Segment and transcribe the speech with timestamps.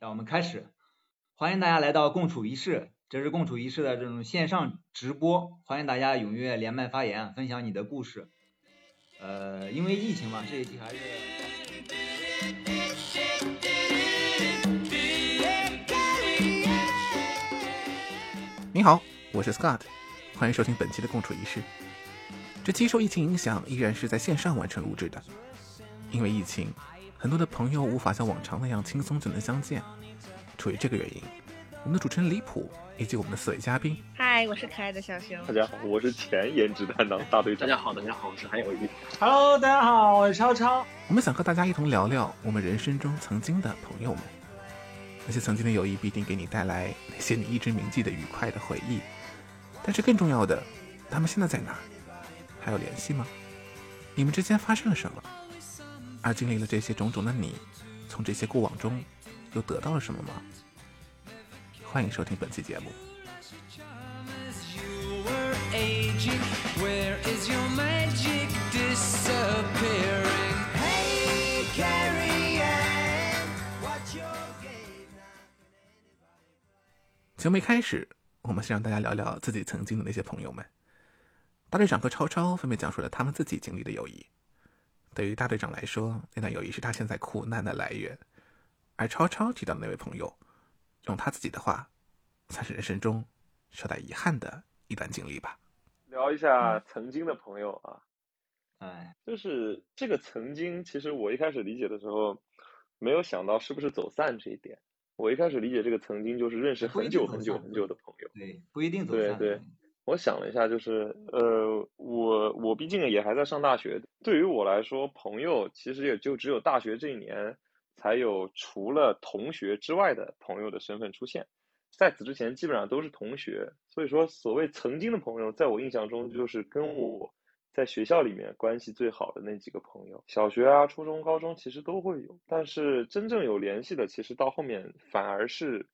[0.00, 0.68] 让我们开始。
[1.34, 8.30] 欢迎大家来到共处一室，这是共处一室的这种线上直播，欢迎大家踊跃连麦发言，分享你的故事。
[9.20, 10.96] 呃，因为疫情嘛，这一期还是。
[18.72, 19.02] 你好，
[19.32, 19.80] 我是 Scott，
[20.36, 21.60] 欢迎收听本期的共处一室。
[22.62, 25.20] 这期受疫情影响，依然是在线上完成录制的。
[26.12, 26.72] 因为疫情，
[27.20, 29.82] 很多的朋友无法像往常那样轻松就能相见。
[30.56, 31.20] 出于这个原因，
[31.82, 35.36] 我们的主持人李普以及我们的四位嘉宾，嗨，我是可爱的小熊。
[35.44, 37.66] 大家好，我是前颜值担当大队长。
[37.66, 38.88] 大家好，大家好，我是韩有玉。
[39.18, 40.86] Hello，大家好，我是超超。
[41.08, 44.22] 我们想和大家一同聊聊我们人生中曾经的朋友们。
[45.26, 49.00] 那些曾经的友谊必定给你带来那些你一直铭记的愉快的回忆，
[49.82, 50.62] 但是更重要的，
[51.10, 51.78] 他们现在在哪儿？
[52.60, 53.26] 还有联系吗？
[54.14, 55.20] 你们之间发生了什么？
[56.20, 57.54] 而经历了这些种种的你，
[58.08, 59.02] 从这些过往中
[59.54, 60.42] 又得到了什么吗？
[61.84, 62.90] 欢迎收听本期节目。
[77.36, 78.08] 节目一开始，
[78.42, 80.64] 我们先让大家聊聊自己曾经的那些朋友们。
[81.70, 84.26] 大队长和超超分别讲述了他们自己经历的友谊。
[85.18, 88.16] 对于大队长来说，那段友谊是他现在苦难的来源；
[88.94, 90.32] 而超超提到的那位朋友，
[91.08, 91.90] 用他自己的话，
[92.50, 93.24] 算是人生中
[93.72, 95.58] 稍带遗憾的一段经历吧。
[96.06, 98.00] 聊一下曾经的朋友啊，
[98.78, 102.40] 哎，就是这个曾经，其实我一开始理解的时候，
[103.00, 104.78] 没有想到是不是走散这一点。
[105.16, 108.30] 我一开始理解这个曾经就是认识很久很久很久的朋友。
[108.34, 109.36] 对，不一定走散。
[109.36, 109.62] 对对，
[110.08, 117.58] 我想了一下，就是呃，我我毕竟也还在上大学，对于我来说，朋友其实也就只有大学这一年
[117.94, 121.46] 才有除了同学之外的朋友的身份出现，
[121.94, 127.34] 在此之前基本上都是同学，所以说所谓曾经的朋友，在我印象中就是跟我
[127.74, 135.86] 在学校里面关系最好的那几个朋友，小学啊、初中、高中其实都会有，但是真正有联系的，其实到后面反而是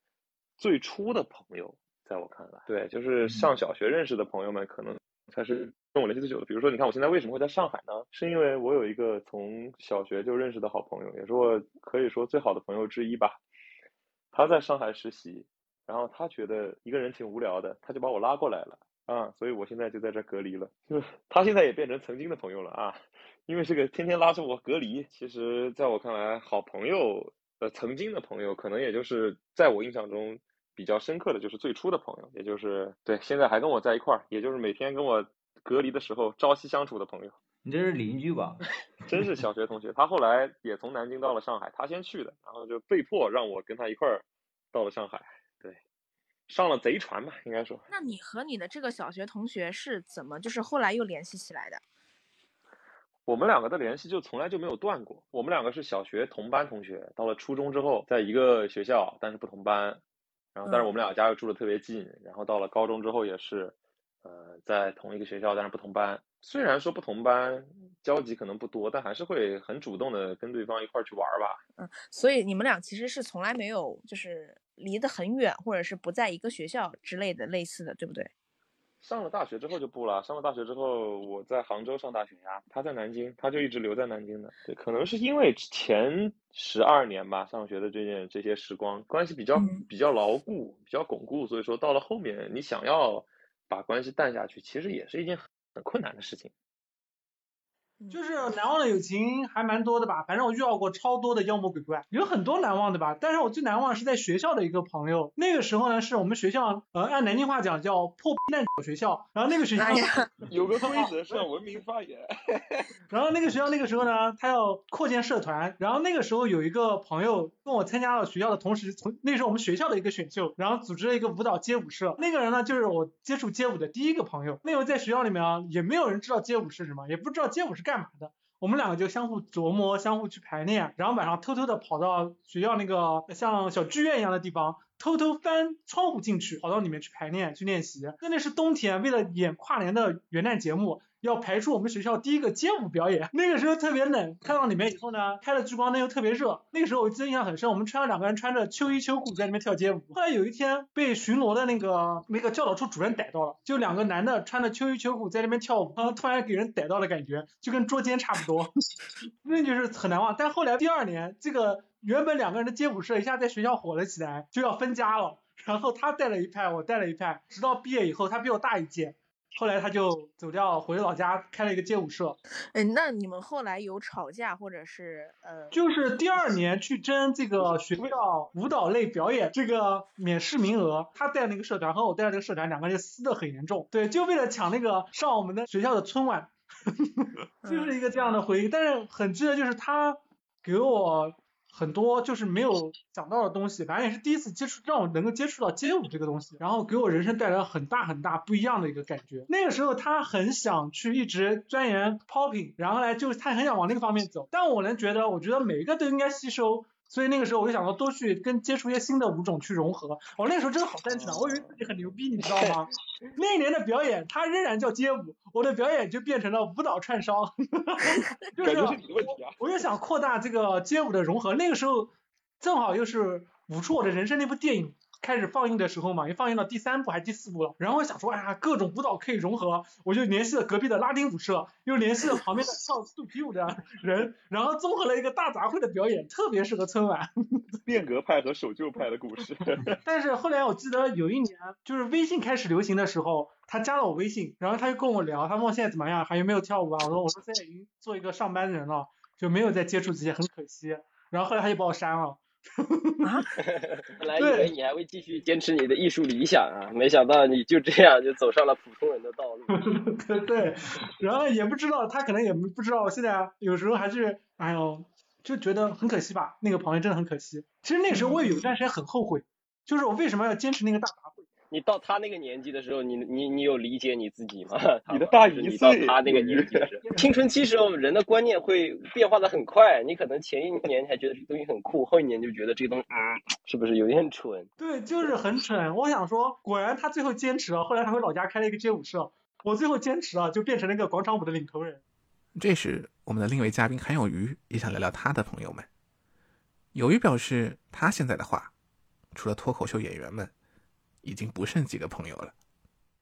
[0.56, 1.74] 最初的朋友。
[2.04, 4.94] 在我看来，对，就是上小学认识的朋友们，可能
[5.32, 6.44] 才是跟我联系最久的。
[6.44, 7.92] 比如说，你看我现在为什么会在上海呢？
[8.10, 13.40] 是因为我有一个从小学就认识的好朋友，也是我可以说最好的朋友之一吧。
[14.30, 15.46] 他在上海实习，
[15.86, 20.70] 然后他觉得一个人挺无聊的，他就把我拉过来了啊，所以我现在就在这隔离了。
[20.88, 22.94] 就是他现在也变成曾经的朋友了啊，
[23.46, 30.38] 因为这个天天拉着我隔离，其实在我看来，好朋友呃，曾经的朋友，可能也就是在我印象中。
[30.74, 35.24] 比较深刻的就是最初的朋友，也就是对现在还跟我在一块儿，也就是每天跟我
[35.62, 37.30] 隔离的时候朝夕相处的朋友。
[37.62, 38.56] 你这是邻居吧？
[39.08, 39.92] 真是小学同学。
[39.94, 44.22] 他后来也从南京到了上海，他先去的，然后就被迫让我跟他一块儿
[44.70, 45.24] 到了上海。
[45.62, 45.74] 对，
[46.46, 47.80] 上了贼船吧，应该说。
[47.88, 51.78] 那你和你的这个小学同学是怎么就是后来又联系起来的？
[53.24, 55.24] 我们两个的联系就从来就没有断过。
[55.30, 60.02] 我们两个是小学同班同学，到了初中之后，在一个学校，但是不同班。
[60.54, 63.72] 然后，但是我们俩家又住的特别近，然后到了高中之后也是，
[64.22, 66.22] 呃，在同一个学校，但是不同班。
[66.40, 67.66] 虽然说不同班，
[68.02, 71.56] 交集可能不多，但还是会很主动的跟对方一块儿去玩吧。
[71.76, 78.30] 嗯，所以你们俩其实是从来没有就是离得很远，或者是不在一个学校之类的类似的，对不对？
[79.04, 80.22] 上了大学之后就不了。
[80.22, 84.50] 上了大学之后，我在杭州上大学呀，他在南京，他就一直留在南京的。
[84.64, 89.60] 对，可能是因为前十二年吧，上学的这件这些时光关系比较
[89.90, 93.26] 比较牢固，比较巩固，所以说到了后面，你想要
[93.68, 95.36] 把关系淡下去，其实也是一件
[95.74, 96.50] 很困难的事情。
[98.10, 103.16] 就是难忘的友情还蛮多的吧，反正我遇到过超多的妖魔鬼怪，有很多难忘的吧。
[103.20, 109.94] 但是我最难忘是在学校的一个朋友，那个时候呢是我们学校呃按南京话讲叫破烂学校，然后那个学校、哎、
[110.50, 112.18] 有个规则是要文明发言，
[113.08, 128.32] 然后那个学校那个时候呢他要扩建社团，然后那个时候有一个朋友跟我参加了学校的同时，从那时候我们学校的一个选秀，然后组织了一个舞蹈街舞社，那个人呢就是我接触街舞的第一个朋友，那时候在学校里面啊也没有人知道街舞是什么，也不知道街舞是干干嘛的。
[128.58, 138.02] 我们两个就相互琢磨，相互去排练，然后晚上偷偷的跑到学校那个像小剧院一样的地方，偷偷翻窗户进去，跑到里面去排练去练习。
[138.20, 143.28] 那那是冬天，为了演跨年的元旦节目，要排出我们学校第一个街舞表演。
[143.32, 146.62] 那个时候特别冷，看到里面以后呢，开了聚光灯又特别热。
[146.70, 150.02] 那个时候我记得印象很深，我们穿了两个人穿着秋衣秋裤在里面跳街舞。
[150.14, 158.72] 后来有一天被巡逻的那个那个教导处主任逮到了，就两个男的穿着秋衣秋裤在那边跳舞，然后突然给人逮到的感觉，就跟捉奸差不多，
[159.42, 160.34] 那就是很难忘。
[160.38, 161.84] 但后来第二年这个。
[162.04, 165.38] 原本两个人的街舞社一下在学校火了起来，就要分家了。
[165.64, 169.14] 然后他带了一派，我带了一派，直到毕业以后，他比我大一届，
[169.56, 172.36] 后来他就走掉，回老家开了一个街舞社。
[172.72, 175.68] 哎，那你们后来有吵架或者是呃？
[175.70, 183.86] 就是第二年去争这个学校舞蹈类表演这个免试名额，他带那个社团和我带那个社团，两个人撕的很严重。
[183.92, 186.48] 对，就为了抢那个上我们的学校的春晚，
[187.70, 188.68] 就是一个这样的回忆。
[188.68, 190.18] 但是很值得，就是他
[190.64, 191.32] 给我
[191.76, 199.44] 很多就是没有想到的东西，反正也是第一次接触，让我能够接触到街舞这个东西，然后给我人生带来很大很大不一样的一个感觉。
[199.48, 206.84] 那个时候他很想去一直钻研 popping，然后呢，就他很想往那个方面走，但我能觉得，我觉得每一个都应该吸收。
[207.08, 210.18] 所以那个时候我就想说多去跟接触一些新的舞种去融合。
[210.36, 212.88] 我那个时候真的好单纯啊，我以为自己很牛逼，你知道吗？
[213.36, 217.54] 那一年的表演，它仍然叫街舞，我的表演就变成了舞蹈串烧，
[218.56, 219.50] 就是感觉是你的问题啊。
[219.58, 221.54] 我就想扩大这个街舞的融合。
[221.54, 222.10] 那个时候
[222.60, 227.74] 正好又是《舞出我的人生》那部电影开始放映的时候嘛，也放映到第三部还是第四部了。
[227.78, 237.30] 然后我想说，哎呀，各种舞蹈可以融合，我就联系了隔壁的拉丁舞社，又联系了旁边的跳肚皮舞的人， 然后综合了一个大杂烩的表演，特别适合春晚。
[237.86, 239.56] 变革派和守旧派的故事。
[240.04, 246.98] 但是后来我记得有一年，就是微信开始流行的时候，他加了我微信，然后他就跟我聊，他问我现在怎么样，还有没有跳舞啊？
[247.06, 250.96] 我说我说现在已经做一个上班人了，就没有再接触这些，很可惜。
[251.30, 252.38] 然后后来他就把我删了。
[254.18, 259.64] 本来以为你还会继续坚持你的艺术理想啊，没想到你就这样就走上了普通人的道路。
[260.46, 260.74] 对，
[261.20, 265.04] 然后也不知道他可能也不知道，现在有时候还是哎呦，
[265.42, 267.64] 就觉得很可惜吧，那个朋友真的很可惜。
[267.82, 269.42] 其实那时候我也有一段时间很后悔，
[269.84, 271.08] 就是我为什么要坚持那个大。
[271.74, 274.78] 你到他那个年纪的时候，你你你有理解你自己吗？
[275.12, 283.18] 你的大一就是你到他那个年纪的时 候，青春期时候人的观念会变化的很快，你可能前一年还觉得这个东西很酷，后一年就觉得这个东西啊
[283.66, 284.68] 是不是有点蠢？
[284.76, 285.96] 对，就是很蠢。
[285.96, 289.32] 我想说，果然他最后坚持了，后来他回老家开了一个街舞社，
[289.64, 292.00] 我最后坚持了，就变成了一个广场舞的领头人。
[292.60, 295.84] 这时，我们的另一位嘉宾韩有余也想聊聊他的朋友们。
[296.92, 298.70] 有余表示，他现在的话，
[299.34, 300.48] 除了脱口秀演员们，
[301.24, 302.52] 已经不剩几个朋友了。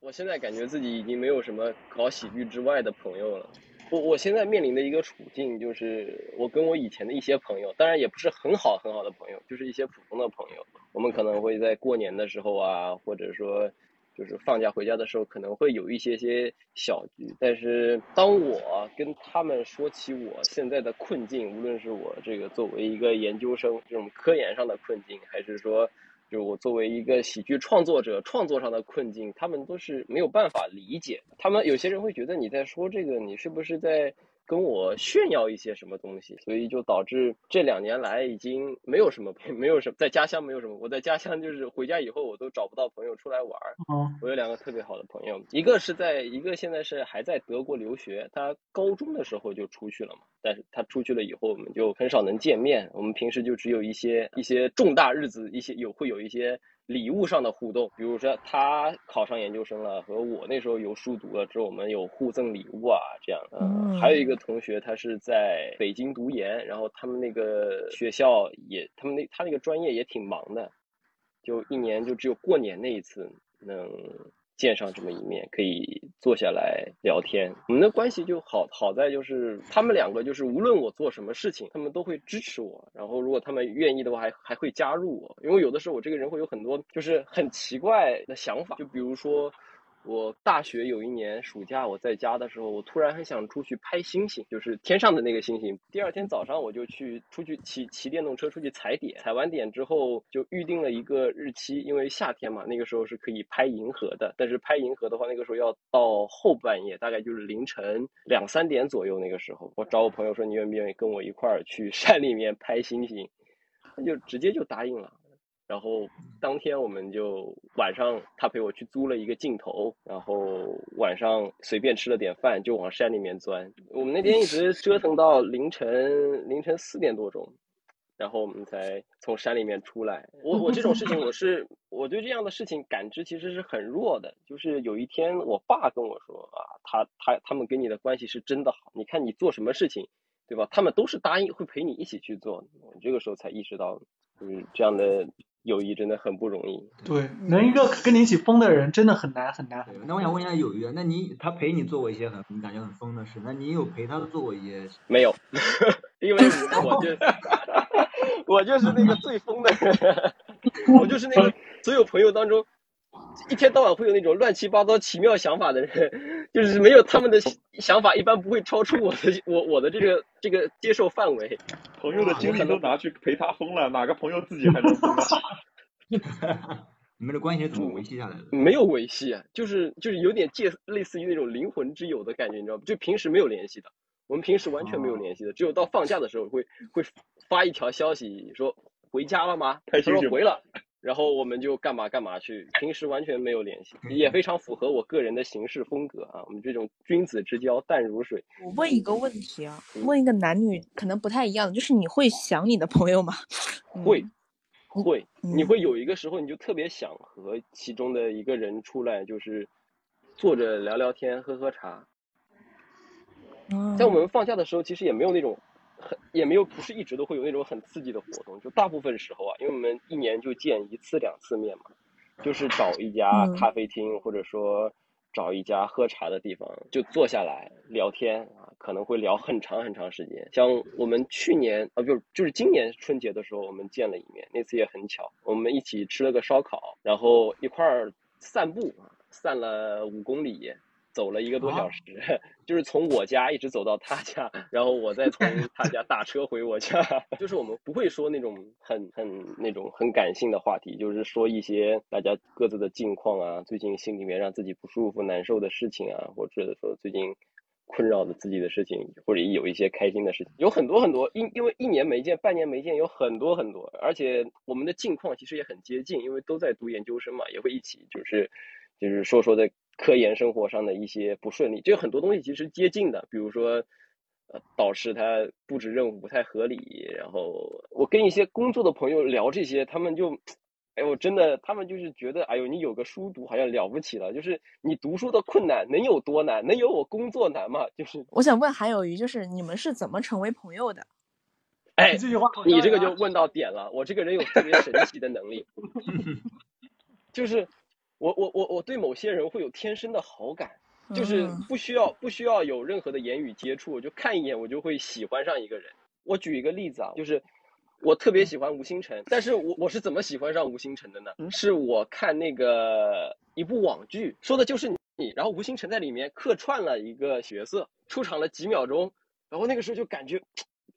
[0.01, 3.49] 我现在感觉自己已经没有什么搞喜剧之外的朋友了。
[3.91, 10.67] 我我现在面临的一个处境就是，我跟我以前的一些朋友，当然也不是很好很好的朋友，就是一些普通的朋友。
[10.93, 13.71] 我们可能会在过年的时候啊，或者说
[14.17, 17.33] 就是放假回家的时候，可能会有一些些小聚。
[17.39, 25.89] 但是当我跟他们说起我现在的困境，无论是我这个作为一个研究生这种科研上的困境，还是说
[26.33, 31.23] 就我作为一个喜剧创作者创作上的困境，他们都是没有办法理解。
[31.37, 34.15] 他们有些人会觉得你在说这个，你是不是在
[34.47, 36.37] 跟我炫耀一些什么东西？
[36.45, 40.77] 所以就导致这两年来已经没有什么 没有什么在家乡没有什么。
[40.77, 43.77] 我在家乡就是回家以后我都找不到朋友出来玩儿。
[43.89, 63.41] 哦，我有两个特别好的朋友，一个是在一个现在是还在德国留学，他高中的时候就出去了嘛，但是他出去了以后，我们就很少能见面，我们平时就只有一些一些重大日子，一些有会有一些礼物上的互动，比如说他考上研究生了，和我那时候有书读了之后，我们有互赠礼物啊，这样。
[63.53, 70.71] 嗯，还有一个同学他是在北京读研，然后他们那个学校也，他们那他那个专业也挺忙的，
[71.43, 73.89] 就一年就只有过年那一次能
[74.63, 77.53] 见上这么一面，可以坐下来聊天。
[77.67, 82.89] 我们的关系就好，好在就是他们两个就是无论我做什么事情，他们都会支持我。
[82.95, 85.37] 然后如果他们愿意的话，还还会加入我。
[85.43, 89.53] 因为有的时候我这个人会有很多就是很奇怪的想法，就比如说。
[90.05, 95.79] 我大学有一年暑假我在家的时候，我突然很想出去拍星星，就是天上的那个星星。
[95.91, 104.35] 第二天早上我就去出去骑骑电动车出去踩点，踩完点之后就预定了一个日期，因为夏天嘛，那个时候是可以拍银河的。
[104.37, 109.21] 但是拍银河的话，那个时候要到后半夜，大概就是凌晨两三点左右。
[109.21, 113.29] 那个时候，我找我朋友说你愿不愿意跟我一块儿去山里面拍星星，
[113.95, 115.13] 他就直接就答应了。
[115.73, 116.07] 然后
[116.39, 120.37] 当天我们就晚上，他陪我去租了一个镜头，然后
[120.99, 123.73] 晚上随便吃了点饭，就往山里面钻。
[123.89, 127.51] 我们那天一直折腾到凌晨凌晨四点多钟，
[128.19, 130.29] 然后我们才从山里面出来。
[130.45, 134.35] 我我这种事情，我是我对这样的事情感知其实是很弱的。
[134.45, 140.07] 就是有一天我爸跟我说啊，他他他们跟你的关系是真的好，你看你做什么事情，
[140.47, 140.69] 对吧？
[140.71, 142.63] 他们都是答应会陪你一起去做。
[142.83, 143.99] 我这个时候才意识到，
[144.39, 145.27] 就是这样的。
[145.63, 146.89] 友谊真的很不容易。
[147.05, 149.85] 对，能一个跟你一起疯的人真的很难很难。
[149.85, 154.89] 对，那我想问一下友谊，那你他陪你做过一些很你感觉很疯的事，那你有陪他做过一些？
[155.07, 155.35] 没有，
[156.21, 156.45] 因为
[156.85, 157.17] 我就
[158.47, 160.33] 我就是那个最疯的人，
[160.99, 161.53] 我就是那个
[161.83, 162.65] 所有朋友当中，
[163.49, 167.41] 一天到晚会有那种乱七八糟、奇妙想法的人，就是没有他们的
[167.75, 171.59] 想法，一般不会超出我的我我的这个这个接受范围。
[172.03, 175.25] 朋友的精力都拿去陪他疯了，哪个朋友自己还能疯啊？
[177.19, 178.45] 你们的关系是怎么维系下来的？
[178.51, 182.83] 没有维系啊，就是就是有点介类似于那种灵魂之友的感觉，你知道吗？
[182.85, 183.89] 就平时没有联系的，
[184.27, 187.05] 我们平时完全没有联系的，只有到放假的时候会会
[187.49, 188.75] 发一条消息说
[189.13, 189.81] 回家了吗？
[189.87, 190.65] 他说回了，
[191.03, 196.41] 然后我们就干嘛干嘛去，平时完全没有联系，也非常符合我个人的行事风格啊。
[196.47, 203.33] 我们这种君子之交淡如水，我问一个问题啊，问一个男女可能不太一样的，就是你会想你的朋友吗？
[203.85, 204.25] 会
[204.95, 209.69] 嗯会，你嗯会有一个时候你就特别想和其中的一个人出来，就是
[210.37, 212.07] 坐着聊聊天、喝喝茶。
[213.73, 215.59] 嗯在我们放假的时候，其实也没有那种
[216.03, 221.85] 很，也没有不是一直都会有那种很刺激的活动，就大部分时候啊，因为我们一年就见一次两次面嘛，
[222.43, 224.93] 就是找一家嗯咖啡厅，或者说
[225.33, 230.49] 找一家喝茶的地方，就坐下来聊天啊，可能会聊很长很长时间。
[230.53, 230.69] 像
[230.99, 238.93] 我们去年啊，不就是今年春节的时候，我们见了一面，那次也很巧，我们一起吃了个烧烤，然后一块儿散步，
[239.31, 240.75] 散了五公里。
[241.13, 242.03] 走了一个多小时，
[242.67, 247.03] 就是从我家一直走到他家， 然后我再从 他家打车回我家。
[247.39, 257.35] 就是我们不会说那种很很那种很感性的话题，就是说一些大家各自的近况啊，最近心里面让自己不舒服、难受的事情啊，或者说最近
[257.87, 261.31] 困扰着自己的事情，或者有一些开心的事情，有很多很多。
[261.35, 268.51] 因因为一年没见，半年没见，有很多很多，而且我们的近况其实也很接近，因为都在读研究生嘛，也会一起就是
[268.99, 273.85] 就是说说的科研生活上的一些不顺利，就有很多东西其实接近的，比如说。
[274.49, 280.37] 呃，导师他布置任务不太合理，然后我跟一些工作的朋友聊这些，他们就，
[280.95, 286.67] 哎呦，真的，他们就是觉得，哎呦，你有个书读好像了不起了，就是你读书的困难能有多难？
[286.67, 287.87] 能有我工作难吗？
[287.97, 291.07] 就是，我想问韩有余，就是你们是怎么成为朋友的？
[291.95, 295.67] 哎，这句话你这个就问到点了，我这个人有特别神奇的能力，
[297.33, 297.67] 就是
[298.23, 300.71] 我我我我对某些人会有天生的好感，
[301.13, 305.91] 就是嗯不需要不需要有任何的言语接触，我就看一眼我就会喜欢上一个人。
[306.23, 307.43] 我举一个例子啊，就是
[308.01, 311.33] 我特别喜欢吴星辰，但是我我是怎么喜欢上吴星辰的呢？
[311.51, 319.11] 是我看那个一部网剧，说的就是你，然后吴星辰在里面客串了一个角色，出场了几秒钟，
[319.51, 320.41] 然后那个时候就感觉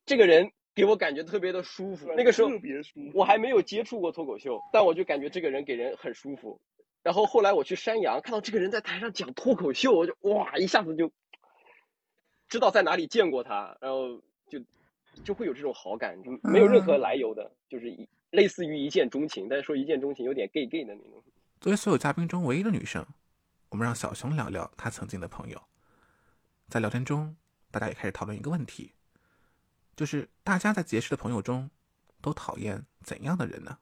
[0.06, 2.14] 这个人给我感觉特别的舒服。
[2.16, 3.12] 那个时候特别舒服。
[3.16, 6.60] 我还没有接触过脱口秀，但我就感觉这个人给人很舒服。
[7.06, 11.12] 然后后来我去山羊，看到这个人在台上讲脱口秀，我就哇一下子就
[12.50, 14.20] 知道在哪里见过他，然后
[14.50, 14.60] 就
[15.24, 21.24] 就会有这种好感，就没有任何来由的，就是一类似于一见钟情，但是说一见钟情有点 gay gay 的那种。
[21.62, 23.06] 作为所有嘉宾中唯一的女生，
[23.70, 25.62] 我们让小熊聊聊他曾经的朋友。
[26.68, 27.38] 在聊天中，
[27.70, 28.94] 大家也开始讨论一个问题，
[29.96, 31.70] 就是大家在结识的朋友中，
[32.20, 33.78] 都讨厌怎样的人呢？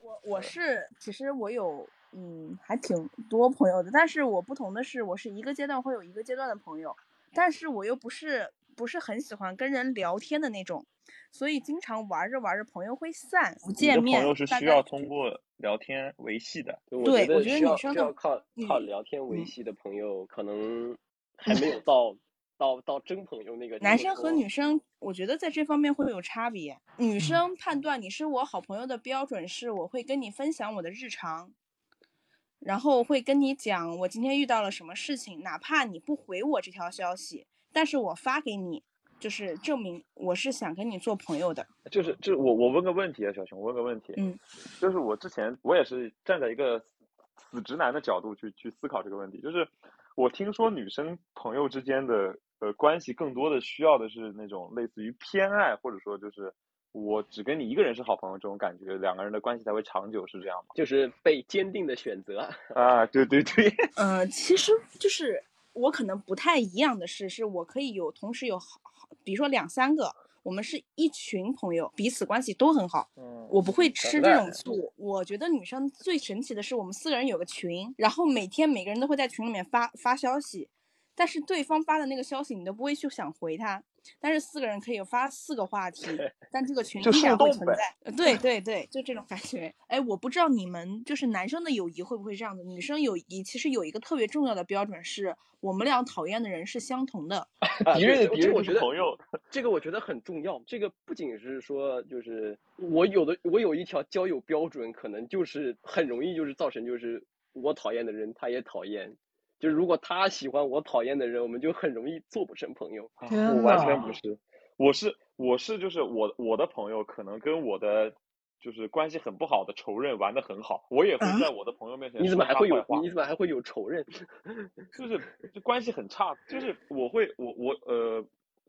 [0.00, 6.96] 我我是其实我有嗯还挺多朋友的，但是我不同的是，我是一个阶段会有一个阶段的朋友，
[7.32, 10.86] 但是我又不是不是很喜欢跟人聊天的那种，
[11.30, 14.20] 所以经常玩着玩着朋友会散，不见面。
[14.20, 16.80] 朋友是需要通过聊天维系的。
[16.88, 16.98] 对
[17.34, 20.96] 我觉得女生的靠靠聊天维嗯系的朋友，可能
[21.36, 22.16] 还没有到
[22.56, 23.78] 到到真朋友那个。
[23.78, 24.80] 男生和女生。
[25.00, 26.72] 我觉得在这方面会有差别。
[26.96, 31.52] 嗯女生判断你是我好朋友的标准是，我会跟你分享我的日常，
[32.64, 38.82] 然后会跟你讲我今天遇到了什么事情，哪怕你不回我这条消息，但是我发给你，
[39.20, 41.66] 就是证明我是想跟你做朋友的。
[41.90, 44.38] 就是，就是我我问个问题啊，小熊，我问个问题，嗯，
[44.80, 46.82] 就是我之前我也是站在一个
[47.36, 49.68] 死直男的角度去去思考这个问题，就是
[50.16, 56.54] 我听说女生朋友之间的呃关系更多的需要的是那种类似于偏爱，或者说就是
[56.94, 60.70] 我只跟你一个人是好朋友这种感觉，两个人的关系才会长久，是这样吗？
[60.76, 62.48] 就是被坚定的选择。
[62.72, 64.70] 啊，对对对， 呃，其实
[65.00, 73.10] 就是我可能不太一样的是，是我可以有同时有好，好比如说两三个，我们是一群朋友，彼此关系都很好。
[73.16, 74.92] 嗯，我不会吃这种醋。
[74.94, 80.68] 我觉得女生最神奇的是，我们四个人有个群，然后每天每个人都会在群里面发发消息，
[81.16, 83.82] 但是对方发的那个消息你都不会去想回他，
[84.20, 86.06] 但是四个人可以发四个话题，
[86.50, 87.96] 但这个群就依然树洞呗会存在。
[88.04, 89.74] 呃对对对，就这种感觉。
[89.88, 97.46] 哎，我不知道你们就是男生的友谊会不会这样子，女生友谊其实有一个特别重要的标准是，我们俩讨厌的人是相同的。
[97.84, 99.18] 啊敌人的敌人我觉得就是朋友。
[99.50, 100.62] 这个我觉得很重要。
[100.66, 109.14] 这个不仅是说，就是我有的我有一条交友标准，可能就是很容易就是造成就是我讨厌的人他也讨厌。
[109.64, 113.10] 就是如果他喜欢我讨厌的人，我们就很容易做不成朋友。
[113.26, 114.38] 天我完全不是，
[114.76, 118.12] 我是我是就是我我的朋友可能跟我的
[118.60, 124.04] 就是关系很不好的仇人玩的很好，我也会在我的朋友面前你怎么还会有你怎么还会有仇人？
[124.98, 125.18] 就是
[125.54, 128.22] 就关系很差，就是我会我我呃，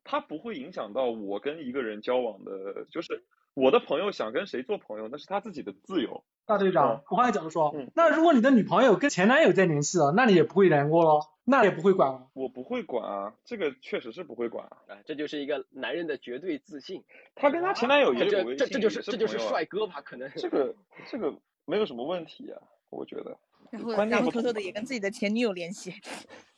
[0.06, 3.22] 他不会影响到我跟一个人交往的，就是
[3.56, 6.24] 我的朋友想跟谁做朋友，那是他自己的自由。
[6.46, 12.28] 大队长，我换个角度说嗯，那如果你的女朋友跟前男友在联系了，那你也不会难过咯，那也不会管了。
[12.34, 14.78] 我不会管啊，这个确实是不会管啊。
[14.88, 17.04] 啊，这就是一个男人的绝对自信。
[17.34, 20.02] 他跟他前男友也有微信，这这就是也这就是帅哥吧？
[20.02, 20.76] 可能这个
[21.10, 21.34] 这个
[21.66, 23.38] 没有什么问题啊，我觉得。
[23.76, 25.94] 然后然后偷偷的也跟自己的前女友联系。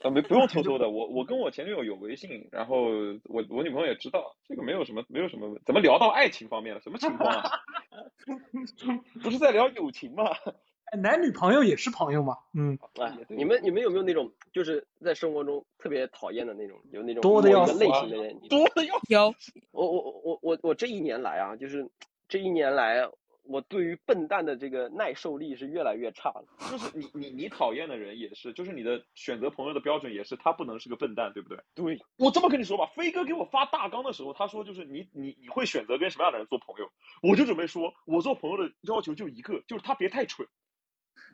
[0.01, 2.83] 啊，没不用偷偷的， 我我跟我前女友有微信，然后
[3.25, 6.81] 我我女朋友也知道，这个没有什么没有什么，怎么聊到爱情方面了？
[6.81, 7.51] 什么情况啊？
[9.24, 10.24] 不是在聊友情吗？
[10.89, 12.77] 哎男女朋友也是朋友嘛，嗯，
[13.27, 18.39] 你们你们有没有那种就是在生活中特别讨厌的那种，有那种多的要类型的人？
[18.41, 19.36] 你多的要有，
[19.71, 21.86] 我我我我我我这一年来啊，就是
[22.29, 23.05] 这一年来，
[23.48, 26.46] 我对于笨蛋的这个耐受力是越来越差了。
[26.70, 31.58] 就是你你你讨厌的人也是，就是你的选择朋友的标准也是，他不能是个笨蛋，对不对？
[31.74, 40.48] 对，我这么跟你说吧，飞哥给我发大纲的时候，他说就是你你你会选择跟什么样的人做朋友，我就准备说，我做朋友的要求就一个，就是他别太蠢。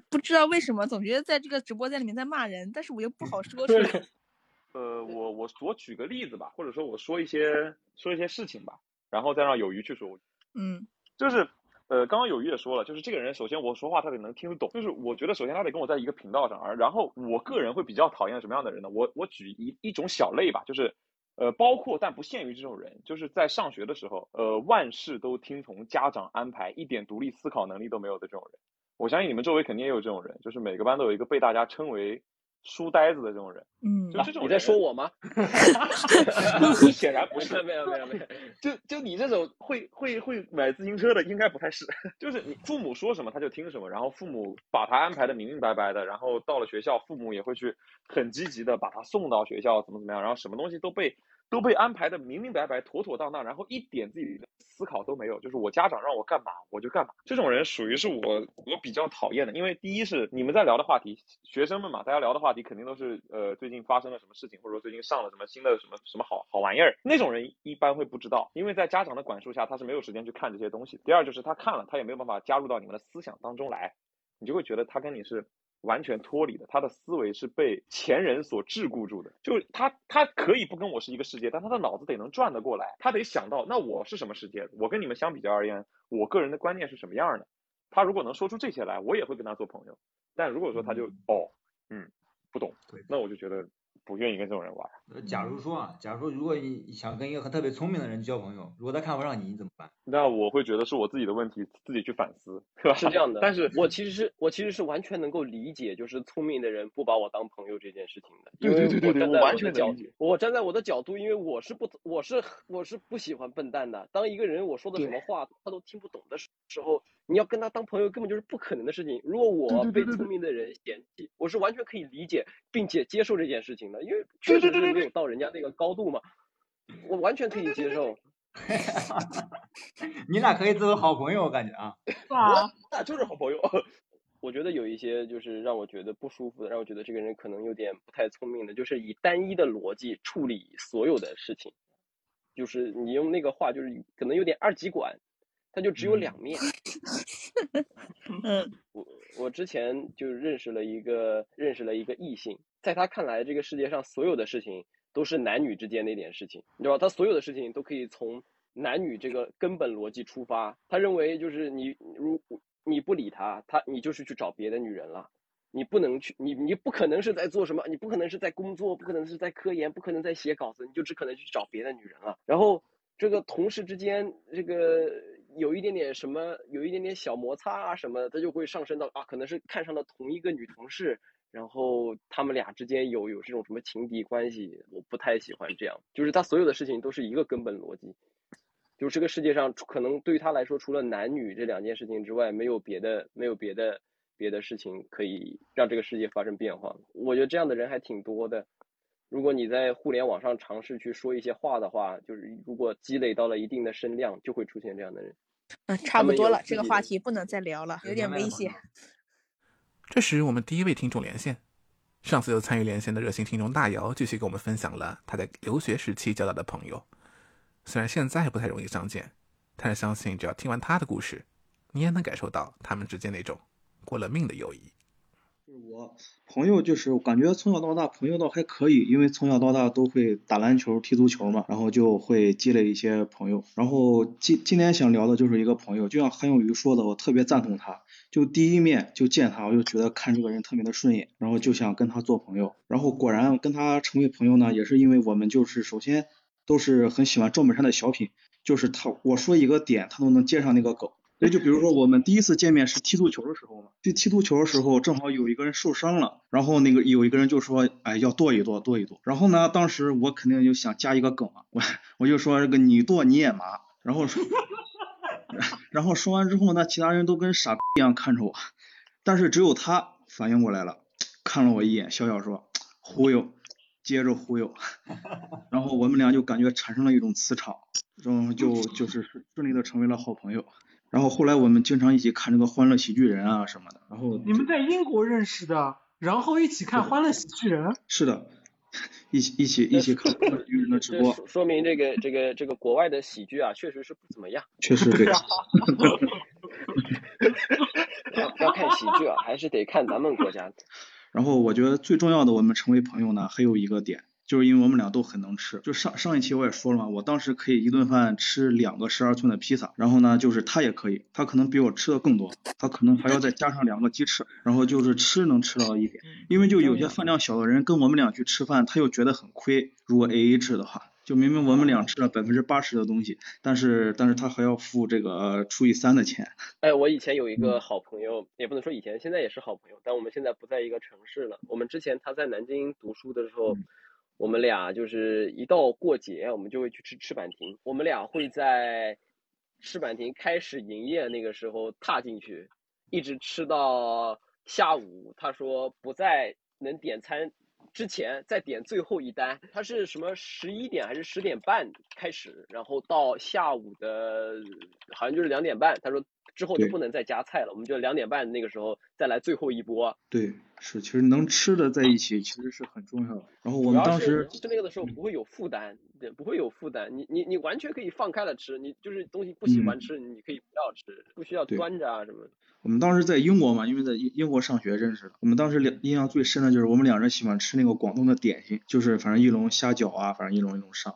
[0.10, 3.90] 不知道为什么总觉得在这个直播间里面在骂人，但是我又不好说出来。
[4.74, 8.80] 呃，我我我举个例子吧，或者说我说一些说一些事情吧，
[9.10, 10.20] 然后再让友鱼去说。
[10.56, 11.48] 嗯就是
[11.94, 18.90] 呃，刚刚有鱼也说了，就是这个人首先我说话他得能听得懂，就是我觉得首先他得跟我在一个频道上，而然后我个人会比较讨厌什么样的人呢？
[18.90, 20.96] 我我举一一种小类吧，就是
[21.36, 28.60] 呃，包括但不限于这种人，就是在上学的时候，呃，万事都听从家长安排，一点独立思考能力都没有的这种人。
[28.98, 32.24] 我相信你们周围肯定也有这种人，就是每个班都有一个被大家称为
[32.64, 33.64] 书呆子的这种人。
[33.86, 35.12] 嗯就这种你在说我吗？
[36.94, 38.26] 显然不是，没有没有没有。
[38.62, 41.86] 就就你这种会会会买自行车的，应该不太是。
[42.20, 47.76] 就是你父母说什么他就听什么，然后父母把他安排的明明白白的，然后到了学校，父母也会去
[48.08, 51.18] 很积极的把他送到学校，怎么怎么样，然后什么东西都被
[51.54, 55.40] 都被安排的明明白白、妥妥当当，然后一点自己的思考都没有。
[55.40, 71.00] 就是我家长让我干嘛我就干嘛，这种人属于是我我比较讨厌的，因为第一是你们在聊的话题，学生们嘛，大家聊的话题肯定都是呃最近发生了什么事情，或者说最近上了什么新的什么什么好好玩意儿，那种人一般会不知道，因为在家长的管束下，他是没有时间去看这些东西。
[71.06, 73.94] 第二就是他看了，他也没有办法加入到你们的思想当中来，
[74.40, 75.46] 你就会觉得他跟你是
[75.84, 79.32] 完全脱离的，他的思维是被前人所桎梏住的。
[79.44, 87.48] 就是他他可以不跟我是一个世界，但他的脑子得能转得过来，他得想到那我是什么世界，我跟你们相比较而言，我个人的观念是什么样的。
[87.90, 89.98] 他如果能说出这些来，我也会跟他做朋友。
[90.36, 91.52] 但如果说他就、哦
[91.90, 92.10] 嗯
[92.52, 93.68] 不懂对，那我就觉得
[94.06, 94.90] 不愿意跟这种人玩。
[95.14, 99.90] 呃假如说啊，假如说如果你想跟一个很特别聪明的人交朋友，如果他看不上你，你怎么办？
[100.06, 102.94] 那我会觉得是我自己的问题，自己去反思，是吧？
[102.96, 114.10] 是这样的，但是我其实是我其实是完全能够理解，就是聪明的人不把我当朋友这件事情的，因为对对对对站在我完的角全我站在我的角度，因为我是不我是我是不喜欢笨蛋的。
[114.12, 119.22] 当一个人我说的什么话他都听不懂的时时候，你要跟他当朋友根本就是不可能的事情。
[119.24, 126.22] 如果我对对对对被聪明的人嫌弃，我是完全可以理解并且接受这件事情的，因为确实是没对对对对有到人家那个高度嘛，
[127.10, 128.18] 我完全可以接受。
[130.30, 131.96] 你俩可以做个好朋友，我感觉啊。
[132.30, 133.60] 我，那就是好朋友。
[134.42, 141.72] 我觉得有一些就是让我觉得不舒服的，让我觉得这个人可能有点不太聪明的，就是以单一的逻辑处理所有的事情，
[142.54, 145.18] 就是你用那个话就是可能有点二极管，
[145.72, 146.60] 它就只有两面。
[148.44, 149.08] 嗯我
[149.40, 157.00] 我之前就认识了一个认识了一个异性，在他看来，这个世界上所有的事情都是男女之间的一点事情，你知道吧？
[157.00, 158.44] 他所有的事情都可以从
[158.74, 160.78] 男女这个根本逻辑出发。
[160.88, 162.40] 他认为就是你如
[162.84, 165.30] 你不理他，他你就是去找别的女人了。
[165.72, 172.38] 你不能去，你你不可能是在做什么，你不可能是在工作，不可能是在科研，不可能在写稿子，你就只可能去找别的女人了。
[172.46, 172.84] 然后
[173.18, 175.10] 这个同事之间，这个
[175.56, 181.20] 有一点点什么，有一点点小摩擦啊什么的，他就会上升到啊，可能是看上了同一个女同事，
[181.54, 185.96] 然后他们俩之间有有这种什么情敌关系，我不太喜欢这样。
[186.12, 188.12] 就是他所有的事情都是一个根本逻辑，
[188.98, 194.02] 就是这个世界上可能对于他来说，除了男女这两件事情之外，没有别的没有别的
[194.36, 196.96] 别的事情可以让这个世界发生变化。
[197.14, 198.66] 我觉得这样的人还挺多的。
[199.30, 205.36] 如果你在互联网上尝试去说一些话的话，就是如果积累到了一定的声量，就会出现这样的人。
[205.86, 208.72] 嗯，差不多了，这个话题不能再聊了，有点危险。
[210.14, 211.58] 这时，我们第一位听众连线。
[212.22, 217.04] 上次有参与连线的热心听众大姚继续给我们分享了他在留学时期交到的朋友。
[217.84, 219.32] 虽然现在不太容易相见，
[219.76, 221.46] 但是相信只要听完他的故事，
[221.94, 223.60] 你也能感受到他们之间那种
[224.06, 224.82] 过了命的友谊。
[225.90, 233.64] 我朋友，就是我感觉从小到大朋友倒还可以，因为从小到大都会打篮球、踢足球嘛，然后就会积累一些朋友。
[233.74, 238.04] 然后今今天想聊的就是一个朋友，就像韩有余说的，我特别赞同他。
[238.34, 242.74] 就第一面就见他，我就觉得看这个人特别的顺眼，然后就想跟他做朋友。
[242.88, 246.26] 然后果然跟他成为朋友呢，也是因为我们就是首先
[246.66, 248.32] 都是很喜欢赵本山的小品，
[248.64, 251.12] 就是他我说一个点，他都能接上那个梗。
[251.38, 259.20] 那就比如说我们第一次见面是踢足球的时候嘛，去踢足球的时候正好有一个人受伤了，然后那个有一个人就说，哎，要跺一跺，跺一跺。
[259.22, 261.84] 然后呢，当时我肯定就想加一个梗嘛，我
[262.18, 263.66] 我就说这个你跺你也麻，
[264.02, 264.44] 然后说，
[265.92, 268.54] 然后说完之后呢，其他人都跟傻逼一样看着我，
[269.24, 271.00] 但是只有他反应过来了，
[271.44, 273.54] 看了我一眼，笑笑说忽悠，
[274.04, 274.74] 接着忽悠，
[275.72, 277.76] 然后我们俩就感觉产生了一种磁场，
[278.24, 279.24] 然后就就是
[279.56, 280.66] 顺利的成为了好朋友。
[281.10, 287.90] 然后后来我们经常一起看这个《欢乐喜剧人》啊什么的，然后你们在英国认识的，然后一起看《欢乐喜剧人》。
[288.08, 288.50] 是的，
[289.32, 294.64] 一起一起一起看《欢乐喜剧人》的直播，说说明这个这个这个国外的喜剧啊，确实是不怎么样。
[294.80, 295.26] 确实对。
[298.36, 300.76] 要 要看喜剧啊，还是得看咱们国家的。
[301.34, 305.80] 然后我觉得最重要的，我们成为朋友呢，还有一个点，就是因为我们俩都很能吃。
[305.80, 316.24] 就上上一期我也说了嘛，我当时可以一顿饭吃两个十二寸的披萨，然后呢，就是他也可以，他可能比我吃的更多，他可能还要再加上两个鸡翅，然后就是吃能吃到一点。
[316.50, 321.10] 因为就有些饭量小的人跟我们俩去吃饭，他又觉得很亏，如果 A A 制的话。
[321.26, 326.52] 就明明我们俩吃了百分之八十的东西，但是但是他还要付这个除以三的钱。
[326.82, 331.62] 哎，我以前有一嗯个好朋友，也不能说以前，现在也是好朋友，但我们现在不在一个城市了。
[331.70, 333.86] 我们之前他在南京读书的时候，嗯
[334.38, 337.78] 我们俩就是一到过节，我们就会去吃翅膀亭。
[337.84, 339.18] 我们俩会在
[339.80, 342.70] 翅膀亭开始营业那个时候踏进去，
[343.10, 345.34] 一直吃到下午。
[345.38, 347.52] 他说不再能点餐
[347.94, 354.56] 之前再点最后一单，他是什么十一点还是十点半开始，然后到下午的
[355.16, 356.24] 好像就是两点半，他说
[356.56, 360.18] 之后就不能再加菜了，我们就两点半那个时候再来最后一波。
[360.30, 363.44] 对，是，其实能吃的在一起其实是很重要的。
[363.62, 372.50] 然后我们当时吃那个的时候不会有负担，对，不会有负担，你你你完全可以放开了吃，你就是东西不喜欢嗯吃，你可以不要吃，不需要端着啊什么的。
[372.82, 375.32] 我们当时在英国嘛，因为在英英国上学认识的。
[375.40, 381.16] 我们当时两印象最深的就是我们两人喜欢吃那个广东的点心，就是反正一笼虾饺啊，反正一笼一笼上。